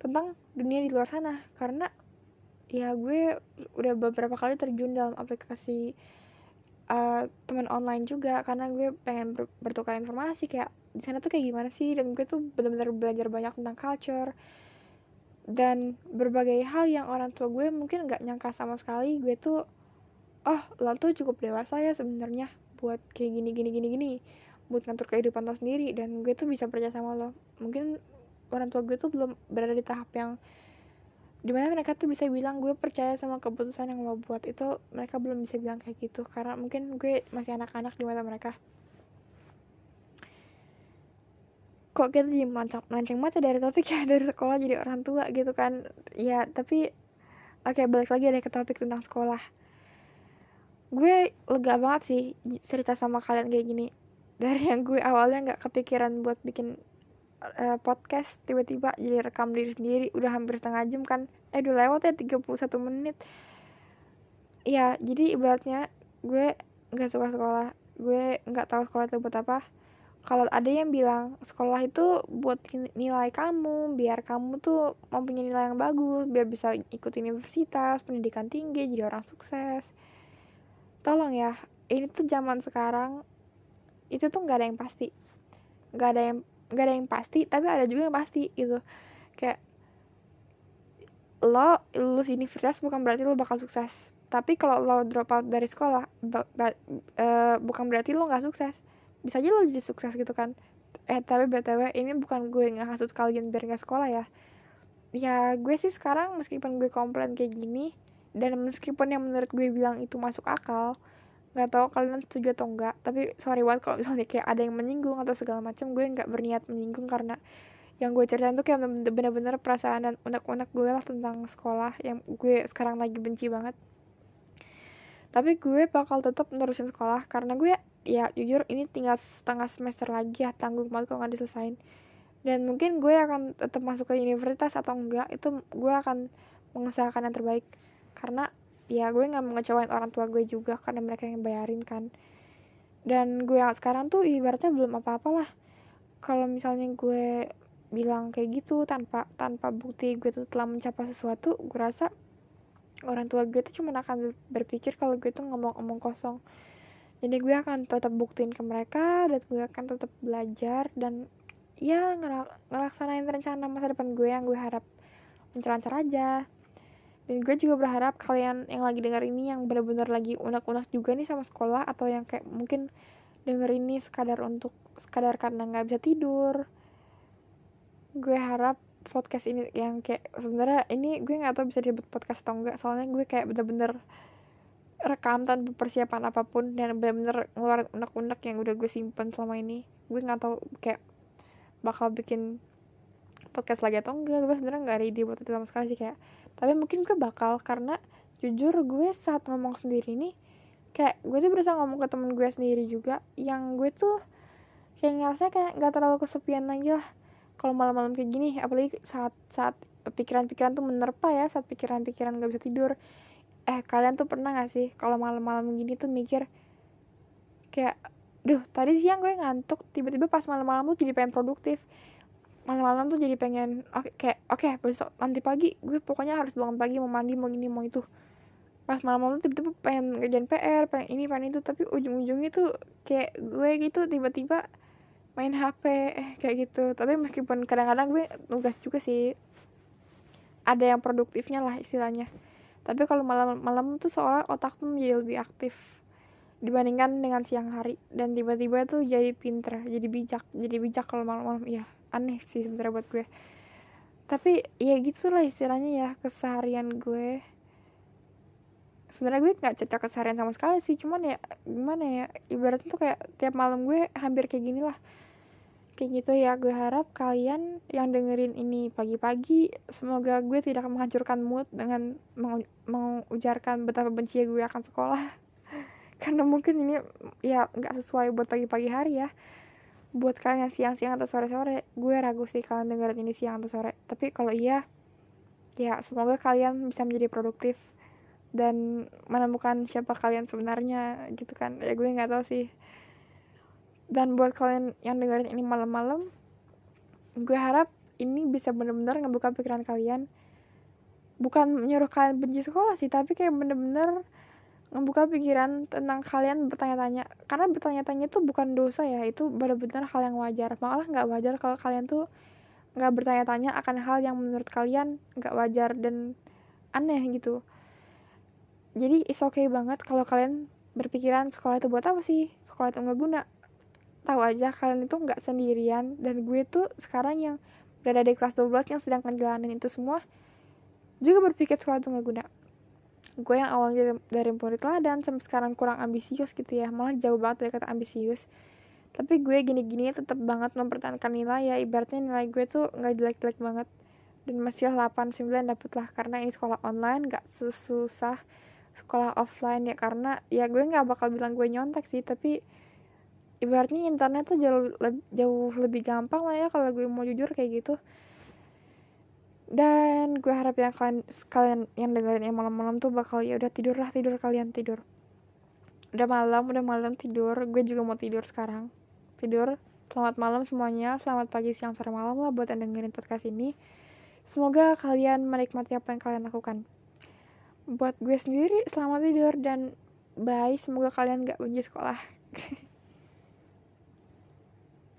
tentang 0.00 0.32
dunia 0.56 0.80
di 0.84 0.90
luar 0.90 1.06
sana. 1.06 1.40
Karena 1.60 1.86
ya 2.70 2.94
gue 2.96 3.36
udah 3.76 3.92
beberapa 3.98 4.34
kali 4.38 4.56
terjun 4.56 4.96
dalam 4.96 5.14
aplikasi 5.14 5.92
uh, 6.88 7.28
teman 7.44 7.68
online 7.68 8.08
juga. 8.08 8.40
Karena 8.42 8.72
gue 8.72 8.96
pengen 9.04 9.36
ber 9.36 9.44
bertukar 9.60 9.94
informasi 10.00 10.48
kayak 10.48 10.72
di 10.96 11.04
sana 11.04 11.20
tuh 11.20 11.30
kayak 11.30 11.44
gimana 11.44 11.68
sih? 11.70 11.92
Dan 11.92 12.16
gue 12.16 12.24
tuh 12.24 12.40
benar-benar 12.56 12.90
belajar 12.96 13.26
banyak 13.28 13.52
tentang 13.60 13.76
culture 13.76 14.32
dan 15.50 15.98
berbagai 16.08 16.62
hal 16.62 16.86
yang 16.86 17.10
orang 17.10 17.34
tua 17.34 17.50
gue 17.50 17.68
mungkin 17.68 18.08
nggak 18.08 18.24
nyangka 18.24 18.50
sama 18.56 18.80
sekali. 18.80 19.20
Gue 19.20 19.36
tuh 19.36 19.68
oh 20.48 20.62
lo 20.80 20.96
tuh 20.96 21.12
cukup 21.12 21.36
dewasa 21.38 21.84
ya 21.84 21.92
sebenarnya 21.92 22.48
buat 22.80 23.00
kayak 23.12 23.30
gini 23.36 23.50
gini 23.52 23.70
gini 23.76 23.88
gini 23.92 24.12
buat 24.70 24.86
ngatur 24.86 25.10
kehidupan 25.10 25.42
lo 25.42 25.52
sendiri 25.58 25.90
dan 25.90 26.22
gue 26.22 26.32
tuh 26.38 26.46
bisa 26.46 26.70
percaya 26.70 26.94
sama 26.94 27.18
lo. 27.18 27.34
Mungkin 27.58 27.98
orang 28.54 28.70
tua 28.70 28.86
gue 28.86 28.94
tuh 28.94 29.10
belum 29.10 29.34
berada 29.50 29.74
di 29.74 29.82
tahap 29.82 30.06
yang 30.14 30.38
di 31.40 31.50
mana 31.56 31.72
mereka 31.72 31.96
tuh 31.98 32.04
bisa 32.06 32.28
bilang 32.30 32.60
gue 32.62 32.76
percaya 32.78 33.18
sama 33.18 33.42
keputusan 33.42 33.90
yang 33.90 34.06
lo 34.06 34.14
buat. 34.14 34.46
Itu 34.46 34.78
mereka 34.94 35.18
belum 35.18 35.42
bisa 35.42 35.58
bilang 35.58 35.82
kayak 35.82 35.98
gitu 35.98 36.22
karena 36.30 36.54
mungkin 36.54 37.02
gue 37.02 37.26
masih 37.34 37.58
anak-anak 37.58 37.98
di 37.98 38.06
mata 38.06 38.22
mereka. 38.22 38.54
Kok 41.90 42.14
kita 42.14 42.30
jadi 42.30 42.46
melancang 42.46 42.86
melenceng 42.86 43.18
mata 43.18 43.42
dari 43.42 43.58
topik 43.58 43.90
ya? 43.90 44.06
Dari 44.10 44.22
sekolah 44.22 44.56
jadi 44.62 44.78
orang 44.78 45.02
tua 45.02 45.26
gitu 45.34 45.50
kan? 45.50 45.82
Ya 46.14 46.46
tapi 46.46 46.94
oke 47.66 47.74
okay, 47.74 47.90
balik 47.90 48.14
lagi 48.14 48.30
ada 48.30 48.38
ke 48.38 48.48
topik 48.54 48.78
tentang 48.78 49.02
sekolah. 49.02 49.42
Gue 50.94 51.34
lega 51.50 51.74
banget 51.82 52.02
sih 52.06 52.22
cerita 52.70 52.94
sama 52.94 53.18
kalian 53.18 53.50
kayak 53.50 53.66
gini 53.66 53.86
dari 54.40 54.72
yang 54.72 54.88
gue 54.88 54.96
awalnya 54.96 55.52
nggak 55.52 55.60
kepikiran 55.68 56.24
buat 56.24 56.40
bikin 56.40 56.80
uh, 57.44 57.76
podcast 57.84 58.40
tiba-tiba 58.48 58.96
jadi 58.96 59.20
rekam 59.20 59.52
diri 59.52 59.76
sendiri. 59.76 60.06
Udah 60.16 60.32
hampir 60.32 60.56
setengah 60.56 60.88
jam 60.88 61.02
kan. 61.04 61.28
Eh 61.52 61.60
udah 61.60 61.74
lewat 61.76 62.08
ya 62.08 62.12
31 62.16 62.40
menit. 62.80 63.16
Ya 64.64 64.96
jadi 64.96 65.36
ibaratnya 65.36 65.92
gue 66.24 66.56
nggak 66.96 67.10
suka 67.12 67.28
sekolah. 67.36 67.68
Gue 68.00 68.40
nggak 68.48 68.66
tahu 68.72 68.82
sekolah 68.88 69.04
itu 69.12 69.20
buat 69.20 69.36
apa. 69.36 69.60
Kalau 70.20 70.44
ada 70.52 70.68
yang 70.68 70.92
bilang 70.92 71.40
sekolah 71.40 71.80
itu 71.88 72.20
buat 72.28 72.60
nilai 72.92 73.32
kamu 73.32 73.96
biar 73.96 74.20
kamu 74.20 74.60
tuh 74.60 74.96
mempunyai 75.08 75.48
nilai 75.48 75.72
yang 75.72 75.80
bagus 75.80 76.28
biar 76.28 76.44
bisa 76.44 76.76
ikut 76.76 77.12
universitas 77.16 78.04
pendidikan 78.04 78.52
tinggi 78.52 78.84
jadi 78.88 79.08
orang 79.08 79.24
sukses. 79.32 79.88
Tolong 81.00 81.32
ya 81.32 81.56
ini 81.88 82.04
tuh 82.12 82.28
zaman 82.28 82.60
sekarang 82.60 83.24
itu 84.10 84.26
tuh 84.28 84.42
nggak 84.42 84.56
ada 84.58 84.66
yang 84.66 84.78
pasti. 84.78 85.08
Nggak 85.94 86.08
ada 86.12 86.22
yang 86.22 86.38
nggak 86.70 86.84
ada 86.86 86.94
yang 86.94 87.08
pasti 87.10 87.40
tapi 87.50 87.66
ada 87.66 87.84
juga 87.86 88.10
yang 88.10 88.14
pasti 88.14 88.50
gitu. 88.54 88.78
Kayak 89.38 89.58
lo 91.40 91.80
lulus 91.96 92.28
universitas 92.28 92.78
bukan 92.84 93.00
berarti 93.00 93.24
lo 93.24 93.38
bakal 93.38 93.56
sukses. 93.56 94.12
Tapi 94.30 94.54
kalau 94.54 94.78
lo 94.82 94.96
drop 95.06 95.30
out 95.34 95.46
dari 95.48 95.66
sekolah 95.66 96.04
uh, 96.06 97.56
bukan 97.58 97.84
berarti 97.90 98.12
lo 98.12 98.28
nggak 98.28 98.44
sukses. 98.46 98.74
Bisa 99.24 99.40
aja 99.40 99.48
lo 99.48 99.66
jadi 99.66 99.82
sukses 99.82 100.12
gitu 100.14 100.30
kan. 100.36 100.54
Eh 101.10 101.22
tapi 101.24 101.50
btw 101.50 101.90
ini 101.96 102.14
bukan 102.18 102.54
gue 102.54 102.76
nggak 102.76 102.98
hasut 102.98 103.10
kalian 103.10 103.50
biar 103.50 103.66
nggak 103.66 103.82
sekolah 103.82 104.08
ya. 104.10 104.24
Ya 105.10 105.58
gue 105.58 105.74
sih 105.74 105.90
sekarang 105.90 106.38
meskipun 106.38 106.78
gue 106.78 106.86
komplain 106.86 107.34
kayak 107.34 107.58
gini 107.58 107.90
dan 108.30 108.54
meskipun 108.62 109.10
yang 109.10 109.26
menurut 109.26 109.50
gue 109.50 109.74
bilang 109.74 109.98
itu 109.98 110.14
masuk 110.14 110.46
akal 110.46 110.94
nggak 111.50 111.68
tahu 111.74 111.86
kalian 111.90 112.22
setuju 112.26 112.54
atau 112.54 112.66
enggak 112.70 112.94
tapi 113.02 113.34
sorry 113.42 113.66
banget 113.66 113.82
kalau 113.82 113.96
misalnya 113.98 114.26
kayak 114.26 114.46
ada 114.46 114.62
yang 114.62 114.74
menyinggung 114.74 115.18
atau 115.18 115.34
segala 115.34 115.58
macam 115.58 115.90
gue 115.98 116.04
nggak 116.06 116.28
berniat 116.30 116.62
menyinggung 116.70 117.10
karena 117.10 117.34
yang 118.00 118.16
gue 118.16 118.24
ceritain 118.24 118.56
tuh 118.56 118.64
kayak 118.64 118.80
bener-bener 119.12 119.60
perasaan 119.60 120.08
dan 120.08 120.14
unek-unek 120.24 120.72
gue 120.72 120.88
lah 120.88 121.04
tentang 121.04 121.44
sekolah 121.44 121.92
yang 122.00 122.24
gue 122.24 122.64
sekarang 122.64 122.96
lagi 122.96 123.20
benci 123.20 123.52
banget. 123.52 123.76
Tapi 125.30 125.60
gue 125.60 125.84
bakal 125.84 126.24
tetap 126.24 126.48
nerusin 126.48 126.88
sekolah 126.88 127.28
karena 127.28 127.60
gue 127.60 127.76
ya 128.08 128.32
jujur 128.32 128.64
ini 128.72 128.88
tinggal 128.88 129.20
setengah 129.20 129.68
semester 129.68 130.08
lagi 130.08 130.48
ya 130.48 130.56
tanggung 130.56 130.88
banget 130.88 131.12
kalau 131.12 131.20
nggak 131.20 131.36
diselesain. 131.36 131.76
Dan 132.40 132.64
mungkin 132.64 133.04
gue 133.04 133.12
akan 133.12 133.52
tetap 133.52 133.84
masuk 133.84 134.08
ke 134.08 134.16
universitas 134.16 134.80
atau 134.80 134.96
enggak 134.96 135.28
itu 135.28 135.60
gue 135.68 135.92
akan 135.92 136.32
mengusahakan 136.72 137.28
yang 137.28 137.36
terbaik. 137.36 137.68
Karena 138.16 138.48
ya 138.90 139.14
gue 139.14 139.22
nggak 139.22 139.46
mengecewain 139.46 139.86
orang 139.94 140.10
tua 140.10 140.26
gue 140.26 140.42
juga 140.42 140.74
karena 140.82 140.98
mereka 140.98 141.30
yang 141.30 141.46
bayarin 141.46 141.86
kan. 141.86 142.10
Dan 143.06 143.46
gue 143.46 143.56
yang 143.56 143.72
sekarang 143.72 144.10
tuh 144.10 144.26
ibaratnya 144.26 144.74
belum 144.74 145.00
apa-apa 145.00 145.28
lah 145.30 145.48
kalau 146.20 146.44
misalnya 146.50 146.90
gue 146.92 147.48
bilang 147.90 148.30
kayak 148.30 148.60
gitu 148.60 148.84
tanpa 148.84 149.26
tanpa 149.34 149.72
bukti 149.72 150.14
gue 150.14 150.30
tuh 150.30 150.46
telah 150.46 150.68
mencapai 150.68 151.10
sesuatu 151.10 151.58
gue 151.58 151.80
rasa 151.80 152.12
orang 153.02 153.26
tua 153.26 153.48
gue 153.48 153.64
tuh 153.64 153.80
cuma 153.80 153.96
akan 153.96 154.36
berpikir 154.52 154.94
kalau 155.00 155.16
gue 155.16 155.32
tuh 155.32 155.46
ngomong-ngomong 155.46 156.02
kosong. 156.02 156.42
Jadi 157.20 157.36
gue 157.36 157.52
akan 157.52 157.84
tetap 157.84 158.12
buktiin 158.12 158.52
ke 158.52 158.62
mereka 158.64 159.28
dan 159.28 159.40
gue 159.44 159.62
akan 159.64 159.84
tetap 159.96 160.10
belajar 160.20 160.88
dan 160.96 161.28
ya 161.80 162.16
ngelaksanain 162.68 163.24
rencana 163.24 163.64
masa 163.68 163.92
depan 163.92 164.12
gue 164.12 164.28
yang 164.28 164.44
gue 164.44 164.56
harap 164.56 164.84
lancar-lancar 165.56 166.04
aja 166.04 166.44
dan 167.30 167.46
gue 167.46 167.54
juga 167.62 167.78
berharap 167.78 168.18
kalian 168.18 168.66
yang 168.66 168.82
lagi 168.82 168.98
dengar 168.98 169.22
ini 169.22 169.54
yang 169.54 169.70
benar-benar 169.70 170.10
lagi 170.10 170.34
unak-unak 170.34 170.90
juga 170.90 171.14
nih 171.14 171.30
sama 171.30 171.46
sekolah 171.46 171.86
atau 171.86 172.10
yang 172.10 172.26
kayak 172.26 172.42
mungkin 172.42 172.90
denger 173.46 173.70
ini 173.70 174.02
sekadar 174.02 174.42
untuk 174.42 174.74
sekadar 174.98 175.38
karena 175.38 175.62
nggak 175.62 175.86
bisa 175.86 175.98
tidur. 176.02 176.66
Gue 178.18 178.34
harap 178.34 178.82
podcast 179.06 179.46
ini 179.46 179.70
yang 179.78 180.02
kayak 180.02 180.26
sebenarnya 180.42 180.90
ini 180.90 181.22
gue 181.22 181.38
nggak 181.38 181.54
tahu 181.54 181.70
bisa 181.70 181.78
disebut 181.78 182.02
podcast 182.10 182.42
atau 182.42 182.58
enggak 182.58 182.82
soalnya 182.82 183.06
gue 183.06 183.22
kayak 183.22 183.46
bener-bener 183.46 183.94
rekam 184.98 185.46
tanpa 185.46 185.70
persiapan 185.78 186.34
apa 186.34 186.42
pun 186.42 186.74
dan 186.74 186.98
bener-bener 186.98 187.46
ngeluarin 187.54 187.86
unek-unek 187.94 188.42
yang 188.42 188.58
udah 188.58 188.74
gue 188.74 188.90
simpen 188.90 189.30
selama 189.30 189.54
ini. 189.54 189.86
Gue 190.10 190.18
nggak 190.18 190.42
tahu 190.42 190.58
kayak 190.82 190.98
bakal 191.86 192.10
bikin 192.10 192.58
podcast 193.54 193.86
lagi 193.86 194.02
atau 194.02 194.18
enggak 194.18 194.42
gue 194.50 194.58
sebenarnya 194.58 194.82
nggak 194.82 194.98
ready 194.98 195.22
buat 195.22 195.38
itu 195.38 195.54
sama 195.54 195.70
sekali 195.70 195.94
sih 195.94 195.98
kayak 196.02 196.18
tapi 196.60 196.76
mungkin 196.76 197.08
gue 197.08 197.16
bakal 197.16 197.56
karena 197.64 197.96
jujur 198.44 198.72
gue 198.84 199.08
saat 199.16 199.44
ngomong 199.48 199.80
sendiri 199.80 200.12
nih 200.16 200.34
kayak 200.92 201.16
gue 201.24 201.38
tuh 201.40 201.50
berusaha 201.50 201.74
ngomong 201.80 201.98
ke 202.02 202.08
temen 202.12 202.30
gue 202.36 202.48
sendiri 202.52 202.84
juga 202.84 203.24
yang 203.40 203.80
gue 203.80 203.88
tuh 203.94 204.20
kayak 205.00 205.16
ngerasa 205.16 205.44
kayak 205.48 205.70
nggak 205.80 205.92
terlalu 205.96 206.16
kesepian 206.20 206.68
lagi 206.68 206.92
lah. 206.92 207.06
Kalau 207.56 207.76
malam-malam 207.76 208.16
kayak 208.16 208.28
gini 208.32 208.56
apalagi 208.60 208.96
saat 209.04 209.32
saat 209.52 209.76
pikiran-pikiran 210.04 210.72
tuh 210.76 210.84
menerpa 210.84 211.28
ya 211.28 211.48
saat 211.48 211.68
pikiran-pikiran 211.68 212.40
gak 212.40 212.50
bisa 212.52 212.60
tidur. 212.60 212.90
Eh 213.68 213.80
kalian 213.84 214.16
tuh 214.16 214.24
pernah 214.24 214.56
gak 214.56 214.72
sih 214.72 214.92
kalau 214.96 215.20
malam-malam 215.20 215.68
gini 215.76 215.96
tuh 215.96 216.08
mikir 216.08 216.48
kayak 217.68 217.96
duh 218.40 218.64
tadi 218.72 218.96
siang 218.96 219.20
gue 219.20 219.36
ngantuk 219.36 219.84
tiba-tiba 219.92 220.26
pas 220.26 220.40
malam-malam 220.48 220.88
tuh 220.92 221.04
jadi 221.04 221.12
pengen 221.12 221.32
produktif 221.32 221.76
malam-malam 222.70 223.10
tuh 223.10 223.18
jadi 223.18 223.34
pengen 223.34 223.82
oke 223.90 224.14
okay, 224.14 224.14
kayak 224.14 224.38
oke 224.46 224.62
okay, 224.62 224.78
besok 224.78 225.10
nanti 225.18 225.42
pagi 225.42 225.74
gue 225.82 225.98
pokoknya 225.98 226.38
harus 226.38 226.54
bangun 226.54 226.78
pagi 226.78 227.02
mau 227.02 227.10
mandi 227.10 227.34
mau 227.34 227.50
ini 227.50 227.66
mau 227.66 227.82
itu. 227.82 227.98
Pas 228.86 229.02
malam-malam 229.02 229.42
tuh 229.42 229.50
tiba-tiba 229.50 229.74
pengen 229.82 230.22
ngerjain 230.22 230.46
PR 230.46 230.86
pengen 230.86 231.08
ini 231.10 231.26
pengen 231.26 231.50
itu 231.50 231.58
tapi 231.66 231.82
ujung-ujungnya 231.90 232.54
tuh 232.54 232.78
kayak 233.02 233.34
gue 233.42 233.70
gitu 233.82 234.06
tiba-tiba 234.06 234.70
main 235.34 235.50
HP 235.50 235.82
eh 236.14 236.30
kayak 236.38 236.54
gitu. 236.70 236.94
Tapi 236.94 237.18
meskipun 237.18 237.66
kadang-kadang 237.66 238.06
gue 238.14 238.30
nugas 238.46 238.78
juga 238.78 239.02
sih 239.02 239.34
ada 240.62 240.86
yang 240.86 241.02
produktifnya 241.02 241.66
lah 241.66 241.74
istilahnya. 241.82 242.30
Tapi 242.86 243.02
kalau 243.10 243.26
malam-malam 243.26 243.98
tuh 243.98 244.14
seolah 244.14 244.46
otak 244.46 244.78
tuh 244.78 244.86
menjadi 244.86 245.18
lebih 245.18 245.36
aktif 245.42 245.74
dibandingkan 246.62 247.18
dengan 247.18 247.42
siang 247.42 247.74
hari. 247.74 247.98
Dan 248.14 248.38
tiba-tiba 248.38 248.86
tuh 248.86 249.02
jadi 249.02 249.34
pinter 249.34 249.82
jadi 249.90 250.06
bijak 250.06 250.46
jadi 250.54 250.76
bijak 250.78 251.10
kalau 251.10 251.26
malam-malam 251.26 251.66
iya 251.66 251.82
aneh 252.10 252.42
sih 252.46 252.66
sebenarnya 252.66 252.92
buat 252.94 253.08
gue. 253.10 253.24
Tapi 254.30 254.62
ya 254.78 254.94
gitu 255.02 255.26
lah 255.26 255.42
istilahnya 255.42 255.90
ya 255.90 256.08
keseharian 256.22 257.02
gue. 257.02 257.42
Sebenarnya 259.10 259.42
gue 259.42 259.52
nggak 259.58 259.76
cocok 259.82 260.00
keseharian 260.06 260.38
sama 260.38 260.52
sekali 260.54 260.78
sih 260.86 260.94
cuman 260.94 261.34
ya 261.34 261.36
gimana 261.66 262.04
ya 262.06 262.26
ibaratnya 262.46 262.88
tuh 262.94 263.00
kayak 263.02 263.18
tiap 263.42 263.58
malam 263.58 263.82
gue 263.86 264.06
hampir 264.14 264.46
kayak 264.46 264.64
gini 264.64 264.80
lah. 264.86 264.94
Kayak 265.98 266.22
gitu 266.22 266.32
ya 266.32 266.54
gue 266.56 266.70
harap 266.70 267.10
kalian 267.10 267.82
yang 267.90 268.14
dengerin 268.14 268.54
ini 268.54 268.88
pagi-pagi 268.94 269.74
semoga 269.90 270.38
gue 270.40 270.62
tidak 270.62 270.86
menghancurkan 270.86 271.42
mood 271.42 271.66
dengan 271.74 272.16
mengujarkan 272.86 273.82
betapa 273.82 274.14
benci 274.14 274.46
gue 274.46 274.62
akan 274.62 274.82
sekolah. 274.86 275.22
Karena 276.22 276.46
mungkin 276.46 276.86
ini 276.86 276.94
ya 277.42 277.66
nggak 277.66 277.98
sesuai 277.98 278.30
buat 278.30 278.46
pagi-pagi 278.46 278.88
hari 278.88 279.26
ya 279.26 279.28
buat 280.10 280.34
kalian 280.42 280.74
siang-siang 280.74 281.14
atau 281.14 281.30
sore-sore 281.30 281.86
gue 281.94 282.14
ragu 282.18 282.42
sih 282.50 282.66
kalian 282.66 282.90
dengerin 282.90 283.22
ini 283.22 283.34
siang 283.34 283.62
atau 283.62 283.70
sore. 283.70 283.94
Tapi 284.10 284.34
kalau 284.34 284.50
iya 284.50 284.82
ya 285.78 286.02
semoga 286.02 286.36
kalian 286.36 286.90
bisa 286.90 287.06
menjadi 287.06 287.30
produktif 287.30 287.78
dan 288.50 289.06
menemukan 289.30 289.86
siapa 289.86 290.18
kalian 290.18 290.50
sebenarnya 290.50 291.30
gitu 291.38 291.54
kan. 291.54 291.78
Ya 291.78 291.94
gue 291.94 292.06
nggak 292.06 292.30
tahu 292.30 292.42
sih. 292.42 292.66
Dan 294.10 294.34
buat 294.34 294.50
kalian 294.58 294.98
yang 295.06 295.22
dengerin 295.22 295.54
ini 295.54 295.62
malam-malam 295.62 296.34
gue 297.38 297.58
harap 297.58 297.86
ini 298.18 298.50
bisa 298.50 298.74
bener-bener 298.74 299.22
ngebuka 299.22 299.54
pikiran 299.54 299.86
kalian. 299.86 300.26
Bukan 301.38 301.86
menyuruh 301.86 302.10
kalian 302.10 302.42
benci 302.42 302.66
sekolah 302.66 302.98
sih 302.98 303.06
tapi 303.06 303.38
kayak 303.38 303.54
bener-bener 303.54 304.26
membuka 304.90 305.26
pikiran 305.30 305.86
tentang 305.86 306.20
kalian 306.26 306.66
bertanya-tanya. 306.66 307.30
Karena 307.46 307.66
bertanya-tanya 307.70 308.26
itu 308.26 308.38
bukan 308.42 308.74
dosa 308.74 309.06
ya 309.06 309.22
itu 309.22 309.46
benar-benar 309.46 310.10
hal 310.10 310.20
yang 310.26 310.36
wajar. 310.38 310.74
Malah 310.82 311.06
nggak 311.06 311.26
wajar 311.30 311.54
kalau 311.62 311.76
kalian 311.78 312.10
tuh 312.10 312.26
nggak 312.98 313.12
bertanya-tanya 313.14 313.70
akan 313.78 313.96
hal 314.02 314.18
yang 314.18 314.34
menurut 314.34 314.66
kalian 314.66 315.22
nggak 315.38 315.54
wajar 315.54 315.94
dan 315.94 316.34
aneh 316.90 317.22
gitu. 317.38 317.62
Jadi 318.98 319.22
is 319.30 319.38
okay 319.38 319.70
banget 319.70 320.02
kalau 320.02 320.26
kalian 320.26 320.66
berpikiran 320.98 321.54
sekolah 321.54 321.78
itu 321.78 321.86
buat 321.86 322.02
apa 322.02 322.18
sih? 322.26 322.50
Sekolah 322.66 322.90
itu 322.90 322.98
nggak 322.98 323.18
guna. 323.18 323.40
Tahu 324.26 324.40
aja 324.42 324.74
kalian 324.74 325.06
itu 325.06 325.14
nggak 325.14 325.38
sendirian 325.38 326.18
dan 326.18 326.42
gue 326.42 326.66
tuh 326.66 326.90
sekarang 326.98 327.38
yang 327.38 327.56
berada 328.02 328.26
di 328.26 328.34
kelas 328.34 328.58
12 328.58 328.96
yang 328.96 329.00
sedang 329.00 329.20
ngejalanin 329.22 329.76
itu 329.76 329.86
semua 329.92 330.24
juga 331.20 331.52
berpikir 331.52 331.76
sekolah 331.76 332.00
itu 332.00 332.08
nggak 332.08 332.24
guna 332.24 332.44
gue 333.40 333.56
yang 333.56 333.70
awalnya 333.72 334.20
dari 334.28 334.52
murid 334.52 334.80
teladan 334.82 335.24
sampai 335.24 335.42
sekarang 335.44 335.72
kurang 335.72 335.98
ambisius 336.02 336.52
gitu 336.52 336.68
ya. 336.70 336.92
Malah 336.92 337.16
jauh 337.16 337.40
banget 337.40 337.66
dari 337.66 337.70
kata 337.72 337.86
ambisius. 337.88 338.44
Tapi 339.16 339.42
gue 339.42 339.58
gini-gini 339.64 340.12
tetap 340.12 340.36
banget 340.38 340.76
mempertahankan 340.76 341.32
nilai 341.32 341.72
ya. 341.72 341.76
Ibaratnya 341.80 342.20
nilai 342.20 342.46
gue 342.52 342.64
tuh 342.68 342.92
nggak 342.92 343.14
jelek-jelek 343.16 343.58
banget. 343.58 343.88
Dan 344.48 344.56
masih 344.64 344.92
8 344.92 345.36
9 345.36 345.70
dapet 345.70 345.90
lah 345.96 346.08
karena 346.16 346.40
ini 346.40 346.50
sekolah 346.52 346.80
online 346.80 347.28
nggak 347.28 347.44
sesusah 347.60 348.40
sekolah 348.96 349.36
offline 349.40 349.88
ya. 349.88 349.96
Karena 349.96 350.40
ya 350.52 350.68
gue 350.68 350.82
nggak 350.82 351.06
bakal 351.08 351.32
bilang 351.32 351.56
gue 351.56 351.66
nyontek 351.70 352.04
sih. 352.12 352.20
Tapi 352.20 352.60
ibaratnya 353.60 354.08
internet 354.08 354.48
tuh 354.48 354.56
jauh 354.56 354.84
jauh 355.32 355.72
lebih 355.76 356.00
gampang 356.00 356.42
lah 356.48 356.56
ya 356.56 356.66
kalau 356.72 356.88
gue 356.96 357.04
mau 357.04 357.28
jujur 357.28 357.52
kayak 357.52 357.84
gitu 357.84 357.94
dan 359.70 360.34
gue 360.42 360.50
harap 360.50 360.74
yang 360.74 360.90
kalian 360.90 361.22
kalian 361.46 361.80
yang 361.94 362.10
dengerin 362.10 362.42
yang 362.42 362.58
malam-malam 362.58 362.98
tuh 362.98 363.14
bakal 363.14 363.38
ya 363.38 363.54
udah 363.54 363.70
tidur 363.70 363.94
lah 363.94 364.10
tidur 364.10 364.34
kalian 364.42 364.74
tidur. 364.74 364.98
Udah 366.10 366.26
malam 366.26 366.66
udah 366.66 366.82
malam 366.82 367.14
tidur. 367.14 367.54
Gue 367.70 367.86
juga 367.86 368.02
mau 368.02 368.18
tidur 368.18 368.42
sekarang. 368.42 368.90
Tidur. 369.38 369.78
Selamat 370.10 370.42
malam 370.42 370.66
semuanya. 370.66 371.22
Selamat 371.22 371.54
pagi 371.54 371.70
siang 371.70 371.94
sore 371.94 372.10
malam 372.10 372.34
lah 372.34 372.50
buat 372.50 372.66
yang 372.66 372.82
dengerin 372.82 373.14
podcast 373.14 373.46
ini. 373.46 373.78
Semoga 374.42 374.98
kalian 374.98 375.46
menikmati 375.46 375.94
apa 375.94 376.18
yang 376.18 376.20
kalian 376.20 376.42
lakukan. 376.50 376.82
Buat 377.86 378.18
gue 378.18 378.34
sendiri 378.42 378.90
selamat 378.90 379.22
tidur 379.22 379.54
dan 379.54 379.94
bye. 380.34 380.74
Semoga 380.74 381.14
kalian 381.14 381.46
gak 381.46 381.62
benci 381.62 381.86
sekolah 381.86 382.18